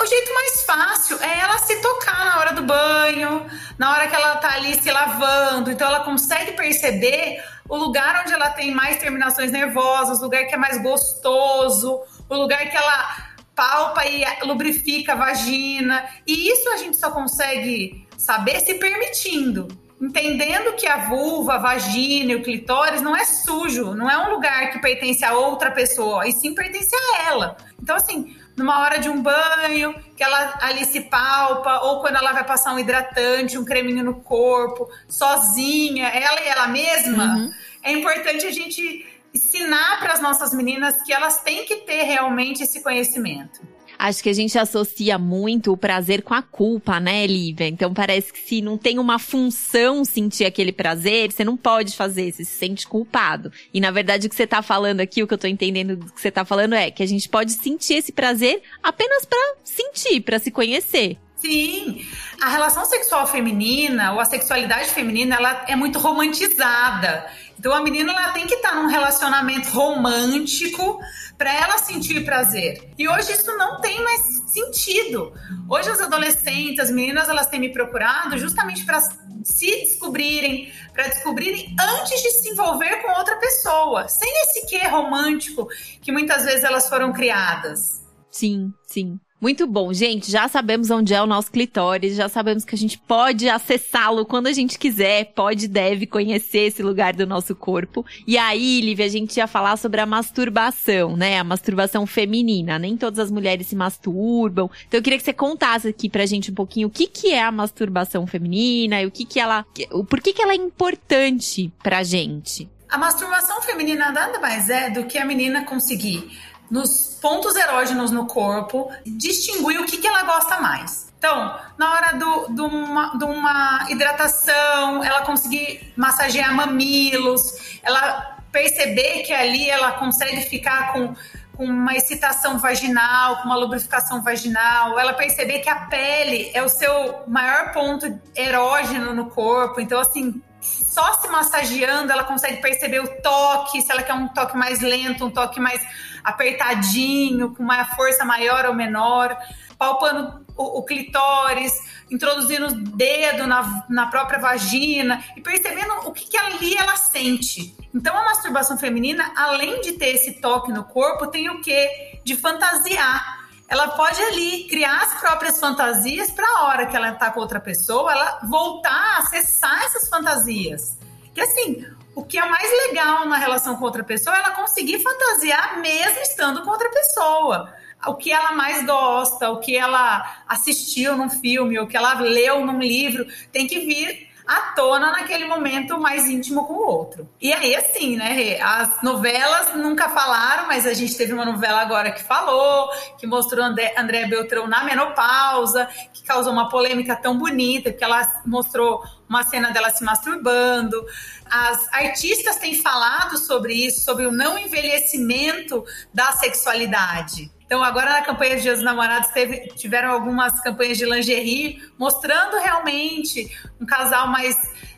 O 0.02 0.06
jeito 0.06 0.34
mais 0.34 0.64
fácil 0.64 1.18
é 1.22 1.40
ela 1.40 1.58
se 1.58 1.76
tocar 1.82 2.26
na 2.26 2.40
hora 2.40 2.54
do 2.54 2.64
banho, 2.64 3.46
na 3.78 3.92
hora 3.92 4.08
que 4.08 4.16
ela 4.16 4.36
tá 4.38 4.54
ali 4.54 4.82
se 4.82 4.92
lavando. 4.92 5.72
Então 5.72 5.88
ela 5.88 6.02
consegue 6.02 6.54
perceber 6.54 7.44
o 7.68 7.76
lugar 7.76 8.24
onde 8.24 8.34
ela 8.34 8.50
tem 8.50 8.74
mais 8.74 8.98
terminações 8.98 9.52
nervosas, 9.52 10.20
o 10.20 10.24
lugar 10.24 10.46
que 10.46 10.56
é 10.56 10.58
mais 10.58 10.82
gostoso, 10.82 12.02
o 12.30 12.36
lugar 12.36 12.70
que 12.70 12.78
ela 12.78 13.30
palpa 13.56 14.06
e 14.06 14.24
lubrifica 14.46 15.14
a 15.14 15.16
vagina. 15.16 16.08
E 16.26 16.50
isso 16.50 16.70
a 16.70 16.78
gente 16.78 16.98
só 16.98 17.12
consegue 17.12 18.08
saber 18.18 18.60
se 18.62 18.76
permitindo. 18.76 19.68
Entendendo 20.02 20.78
que 20.78 20.88
a 20.88 21.10
vulva, 21.10 21.56
a 21.56 21.58
vagina 21.58 22.32
e 22.32 22.36
o 22.36 22.42
clitóris 22.42 23.02
não 23.02 23.18
é 23.18 23.26
sujo, 23.26 23.94
não 23.94 24.10
é 24.10 24.18
um 24.18 24.34
lugar 24.34 24.72
que 24.72 24.80
pertence 24.80 25.26
a 25.26 25.34
outra 25.34 25.72
pessoa, 25.72 26.26
e 26.26 26.32
sim 26.32 26.56
pertence 26.56 26.96
a 26.96 27.24
ela. 27.28 27.58
Então, 27.82 27.98
assim, 27.98 28.34
numa 28.60 28.80
hora 28.80 29.00
de 29.00 29.10
um 29.10 29.22
banho, 29.22 29.96
que 30.16 30.24
ela 30.24 30.60
ali 30.62 30.86
se 30.86 31.02
palpa, 31.02 31.80
ou 31.80 32.02
quando 32.02 32.18
ela 32.18 32.34
vai 32.34 32.44
passar 32.44 32.74
um 32.74 32.80
hidratante, 32.80 33.58
um 33.58 33.64
creminho 33.64 34.04
no 34.04 34.16
corpo, 34.16 34.90
sozinha, 35.08 36.10
ela 36.10 36.42
e 36.42 36.48
ela 36.48 36.68
mesma, 36.68 37.24
uhum. 37.24 37.52
é 37.82 37.92
importante 37.94 38.46
a 38.46 38.52
gente 38.52 39.08
ensinar 39.34 40.00
para 40.00 40.14
as 40.14 40.22
nossas 40.22 40.54
meninas 40.54 41.02
que 41.04 41.14
elas 41.14 41.42
têm 41.42 41.64
que 41.66 41.78
ter 41.78 42.04
realmente 42.04 42.64
esse 42.64 42.84
conhecimento. 42.84 43.62
Acho 44.00 44.24
que 44.24 44.30
a 44.30 44.34
gente 44.34 44.58
associa 44.58 45.18
muito 45.18 45.74
o 45.74 45.78
prazer 45.78 46.22
com 46.22 46.34
a 46.34 46.42
culpa, 46.42 47.02
né, 47.02 47.28
Lívia? 47.28 47.68
Então 47.68 47.94
parece 47.94 48.32
que 48.32 48.40
se 48.40 48.62
não 48.62 48.78
tem 48.78 48.98
uma 48.98 49.20
função 49.20 50.06
sentir 50.06 50.46
aquele 50.46 50.72
prazer, 50.72 51.34
você 51.34 51.44
não 51.44 51.58
pode 51.58 51.98
fazer, 51.98 52.32
você 52.32 52.46
se 52.46 52.58
sente 52.58 52.88
culpado. 52.88 53.52
E 53.74 53.82
na 53.82 53.92
verdade 53.92 54.28
o 54.28 54.30
que 54.30 54.36
você 54.38 54.48
tá 54.48 54.62
falando 54.62 55.02
aqui, 55.02 55.22
o 55.22 55.28
que 55.28 55.34
eu 55.34 55.38
tô 55.38 55.48
entendendo 55.48 55.98
do 55.98 56.14
que 56.14 56.22
você 56.22 56.32
tá 56.32 56.46
falando 56.46 56.76
é 56.76 56.90
que 56.90 57.04
a 57.04 57.06
gente 57.06 57.28
pode 57.28 57.52
sentir 57.52 57.96
esse 57.96 58.14
prazer 58.14 58.62
apenas 58.82 59.26
para 59.26 59.56
sentir, 59.66 60.22
para 60.22 60.40
se 60.40 60.50
conhecer. 60.50 61.18
Sim, 61.36 62.06
a 62.42 62.50
relação 62.50 62.86
sexual 62.86 63.28
feminina 63.28 64.14
ou 64.14 64.20
a 64.20 64.26
sexualidade 64.26 64.90
feminina 64.90 65.36
ela 65.36 65.66
é 65.68 65.76
muito 65.76 66.00
romantizada. 66.00 67.26
Então 67.60 67.74
a 67.74 67.84
menina 67.84 68.14
ela 68.14 68.32
tem 68.32 68.48
que 68.48 68.56
estar 68.56 68.74
num 68.74 68.88
relacionamento 68.88 69.70
romântico 69.70 71.00
para 71.38 71.54
ela 71.54 71.78
sentir 71.78 72.24
prazer. 72.24 72.94
E 72.98 73.08
hoje 73.08 73.34
isso 73.34 73.56
não 73.58 73.82
tem 73.82 74.02
mais 74.02 74.22
sentido. 74.48 75.34
Hoje 75.70 75.90
as 75.90 76.00
adolescentes, 76.00 76.80
as 76.80 76.90
meninas, 76.90 77.28
elas 77.28 77.48
têm 77.48 77.60
me 77.60 77.70
procurado 77.74 78.38
justamente 78.38 78.86
para 78.86 79.02
se 79.44 79.72
descobrirem, 79.82 80.72
para 80.94 81.10
descobrirem 81.10 81.76
antes 81.80 82.22
de 82.22 82.32
se 82.32 82.50
envolver 82.50 83.02
com 83.02 83.12
outra 83.12 83.36
pessoa, 83.38 84.08
sem 84.08 84.30
esse 84.44 84.66
quê 84.68 84.88
romântico 84.88 85.68
que 86.02 86.12
muitas 86.14 86.46
vezes 86.46 86.64
elas 86.64 86.88
foram 86.88 87.12
criadas. 87.12 88.06
Sim, 88.32 88.74
sim. 88.88 89.20
Muito 89.42 89.66
bom, 89.66 89.94
gente. 89.94 90.30
Já 90.30 90.50
sabemos 90.50 90.90
onde 90.92 91.14
é 91.14 91.22
o 91.22 91.26
nosso 91.26 91.50
clitóris, 91.50 92.16
já 92.16 92.28
sabemos 92.28 92.66
que 92.66 92.76
a 92.76 92.78
gente 92.78 92.98
pode 92.98 93.48
acessá-lo 93.48 94.26
quando 94.26 94.48
a 94.48 94.52
gente 94.52 94.78
quiser, 94.78 95.32
pode 95.34 95.68
deve 95.68 96.06
conhecer 96.06 96.68
esse 96.68 96.84
lugar 96.84 97.14
do 97.14 97.26
nosso 97.26 97.56
corpo. 97.56 98.06
E 98.28 98.38
aí, 98.38 98.82
Lívia, 98.82 99.06
a 99.06 99.10
gente 99.10 99.38
ia 99.38 99.48
falar 99.48 99.78
sobre 99.78 100.02
a 100.02 100.06
masturbação, 100.06 101.16
né? 101.16 101.40
A 101.40 101.44
masturbação 101.44 102.06
feminina. 102.06 102.78
Nem 102.78 102.98
todas 102.98 103.18
as 103.18 103.32
mulheres 103.32 103.68
se 103.68 103.78
masturbam. 103.78 104.70
Então 104.88 104.98
eu 104.98 105.04
queria 105.04 105.18
que 105.18 105.24
você 105.24 105.34
contasse 105.34 105.88
aqui 105.88 106.10
pra 106.10 106.26
gente 106.26 106.52
um 106.52 106.56
pouquinho 106.56 106.90
o 106.90 106.92
que 106.92 107.08
que 107.08 107.32
é 107.32 107.42
a 107.42 107.52
masturbação 107.52 108.28
feminina 108.28 109.02
e 109.02 109.06
o 109.06 109.12
que 109.12 109.24
que 109.24 109.40
ela, 109.40 109.66
por 110.10 110.20
que 110.20 110.34
que 110.34 110.42
ela 110.42 110.52
é 110.52 110.58
importante 110.58 111.72
pra 111.82 112.04
gente. 112.04 112.70
A 112.90 112.98
masturbação 112.98 113.62
feminina 113.62 114.12
nada 114.12 114.40
mais 114.40 114.68
é 114.68 114.90
do 114.90 115.06
que 115.06 115.18
a 115.18 115.24
menina 115.24 115.64
conseguir 115.64 116.28
nos 116.70 117.18
pontos 117.22 117.56
erógenos 117.56 118.12
no 118.12 118.26
corpo, 118.26 118.92
distinguir 119.06 119.80
o 119.80 119.86
que, 119.86 119.98
que 119.98 120.08
ela 120.08 120.24
gosta 120.24 120.60
mais. 120.60 121.10
Então, 121.18 121.60
na 121.78 121.92
hora 121.92 122.18
do, 122.18 122.48
do 122.48 122.66
uma, 122.66 123.18
de 123.18 123.26
uma 123.26 123.88
hidratação, 123.90 125.04
ela 125.04 125.22
conseguir 125.24 125.92
massagear 125.98 126.54
mamilos, 126.54 127.80
ela 127.84 128.38
perceber 128.52 129.24
que 129.24 129.34
ali 129.34 129.70
ela 129.70 129.92
consegue 129.94 130.42
ficar 130.44 130.94
com, 130.94 131.14
com 131.58 131.66
uma 131.66 131.94
excitação 131.94 132.58
vaginal, 132.58 133.38
com 133.38 133.44
uma 133.44 133.58
lubrificação 133.58 134.22
vaginal, 134.22 134.98
ela 134.98 135.14
perceber 135.14 135.60
que 135.60 135.70
a 135.70 135.88
pele 135.88 136.52
é 136.54 136.64
o 136.64 136.70
seu 136.70 137.24
maior 137.28 137.74
ponto 137.74 138.18
erógeno 138.34 139.14
no 139.14 139.26
corpo. 139.30 139.82
Então, 139.82 140.00
assim, 140.00 140.42
só 140.62 141.14
se 141.14 141.28
massageando 141.28 142.12
ela 142.12 142.24
consegue 142.24 142.62
perceber 142.62 143.00
o 143.00 143.22
toque, 143.22 143.82
se 143.82 143.92
ela 143.92 144.04
quer 144.04 144.14
um 144.14 144.28
toque 144.28 144.58
mais 144.58 144.82
lento, 144.82 145.26
um 145.26 145.32
toque 145.32 145.60
mais 145.60 145.82
apertadinho, 146.24 147.56
com 147.56 147.64
uma 147.64 147.86
força 147.96 148.26
maior 148.26 148.66
ou 148.66 148.74
menor, 148.74 149.38
palpando 149.78 150.46
o, 150.58 150.80
o 150.80 150.84
clitóris, 150.84 151.74
introduzindo 152.12 152.68
o 152.68 152.76
dedo 152.76 153.48
na, 153.48 153.86
na 153.90 154.08
própria 154.08 154.40
vagina 154.40 155.24
e 155.38 155.42
percebendo 155.42 155.94
o 156.06 156.12
que, 156.12 156.26
que 156.28 156.38
ali 156.38 156.76
ela 156.76 156.98
sente. 156.98 157.76
Então, 157.96 158.16
a 158.16 158.26
masturbação 158.26 158.78
feminina, 158.78 159.32
além 159.36 159.80
de 159.82 159.94
ter 159.94 160.16
esse 160.16 160.34
toque 160.42 160.72
no 160.72 160.84
corpo, 160.84 161.28
tem 161.28 161.50
o 161.50 161.62
quê? 161.62 162.20
De 162.24 162.36
fantasiar. 162.36 163.39
Ela 163.70 163.90
pode 163.90 164.22
ali 164.22 164.68
criar 164.68 165.04
as 165.04 165.20
próprias 165.20 165.60
fantasias 165.60 166.32
para 166.32 166.48
a 166.48 166.64
hora 166.64 166.86
que 166.88 166.96
ela 166.96 167.12
está 167.12 167.30
com 167.32 167.40
outra 167.40 167.60
pessoa, 167.60 168.12
ela 168.12 168.40
voltar 168.44 168.92
a 168.92 169.18
acessar 169.20 169.84
essas 169.84 170.10
fantasias. 170.10 170.98
Que 171.34 171.42
assim, 171.42 171.86
o 172.16 172.24
que 172.24 172.40
é 172.40 172.46
mais 172.46 172.70
legal 172.88 173.26
na 173.28 173.38
relação 173.38 173.76
com 173.76 173.86
outra 173.86 174.04
pessoa 174.04 174.36
é 174.36 174.40
ela 174.40 174.52
conseguir 174.52 175.00
fantasiar 175.00 175.80
mesmo 175.80 176.20
estando 176.22 176.64
com 176.64 176.72
outra 176.72 176.90
pessoa 176.90 177.74
o 178.08 178.16
que 178.16 178.32
ela 178.32 178.54
mais 178.54 178.86
gosta, 178.86 179.50
o 179.52 179.60
que 179.60 179.76
ela 179.76 180.44
assistiu 180.48 181.18
num 181.18 181.30
filme, 181.30 181.80
o 181.80 181.88
que 181.88 181.98
ela 181.98 182.14
leu 182.14 182.66
num 182.66 182.80
livro, 182.80 183.26
tem 183.52 183.68
que 183.68 183.80
vir 183.80 184.29
à 184.50 184.74
tona 184.74 185.12
naquele 185.12 185.46
momento 185.46 186.00
mais 186.00 186.28
íntimo 186.28 186.66
com 186.66 186.74
o 186.74 186.88
outro. 186.88 187.30
E 187.40 187.54
aí, 187.54 187.76
assim, 187.76 188.18
né, 188.18 188.60
as 188.60 189.00
novelas 189.04 189.76
nunca 189.76 190.10
falaram, 190.10 190.66
mas 190.66 190.88
a 190.88 190.94
gente 190.96 191.16
teve 191.16 191.32
uma 191.34 191.46
novela 191.46 191.82
agora 191.82 192.12
que 192.12 192.24
falou, 192.24 192.90
que 193.20 193.28
mostrou 193.28 193.64
André, 193.64 193.94
André 193.96 194.26
Beltrão 194.26 194.66
na 194.66 194.84
menopausa, 194.84 195.88
que 196.12 196.24
causou 196.24 196.52
uma 196.52 196.68
polêmica 196.68 197.16
tão 197.16 197.38
bonita, 197.38 197.92
porque 197.92 198.04
ela 198.04 198.42
mostrou 198.44 199.04
uma 199.30 199.44
cena 199.44 199.70
dela 199.72 199.92
se 199.92 200.04
masturbando. 200.04 201.06
As 201.50 201.88
artistas 201.94 202.58
têm 202.58 202.76
falado 202.76 203.38
sobre 203.38 203.74
isso, 203.74 204.02
sobre 204.02 204.26
o 204.26 204.32
não 204.32 204.58
envelhecimento 204.58 205.86
da 206.14 206.32
sexualidade. 206.32 207.52
Então, 207.66 207.84
agora 207.84 208.14
na 208.14 208.22
campanha 208.24 208.56
de 208.56 208.64
Dia 208.64 208.74
dos 208.74 208.84
Namorados, 208.84 209.30
teve, 209.30 209.68
tiveram 209.76 210.12
algumas 210.12 210.60
campanhas 210.62 210.98
de 210.98 211.06
lingerie 211.06 211.84
mostrando 212.00 212.58
realmente 212.58 213.56
um 213.80 213.86
casal 213.86 214.28
mais 214.28 214.58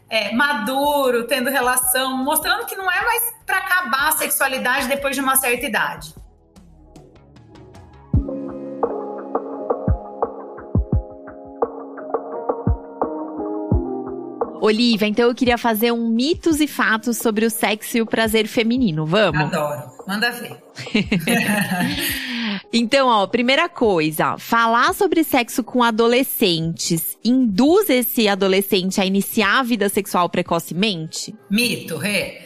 é, 0.10 0.34
maduro, 0.34 1.28
tendo 1.28 1.50
relação, 1.50 2.16
mostrando 2.18 2.66
que 2.66 2.76
não 2.76 2.90
é 2.90 3.04
mais 3.04 3.34
para 3.46 3.58
acabar 3.58 4.08
a 4.08 4.12
sexualidade 4.14 4.88
depois 4.88 5.16
de 5.16 5.22
uma 5.22 5.36
certa 5.36 5.66
idade. 5.66 6.16
Olivia, 14.62 15.08
então 15.08 15.28
eu 15.28 15.34
queria 15.34 15.58
fazer 15.58 15.92
um 15.92 16.08
mitos 16.08 16.62
e 16.62 16.68
fatos 16.68 17.18
sobre 17.18 17.46
o 17.48 17.50
sexo 17.50 17.98
e 17.98 18.02
o 18.02 18.06
prazer 18.06 18.48
feminino. 18.48 19.08
Vamos? 19.08 19.42
Adoro. 19.42 19.92
Manda 20.08 20.32
ver. 20.32 20.56
Então, 22.74 23.10
ó, 23.10 23.28
primeira 23.28 23.68
coisa, 23.68 24.38
falar 24.38 24.94
sobre 24.94 25.26
sexo 25.26 25.62
com 25.62 25.84
adolescentes 25.84 27.18
induz 27.24 27.90
esse 27.90 28.30
adolescente 28.30 29.02
a 29.02 29.06
iniciar 29.06 29.60
a 29.60 29.64
vida 29.64 29.90
sexual 29.90 30.30
precocemente? 30.30 31.36
Mito, 31.50 31.98
Rê. 31.98 32.42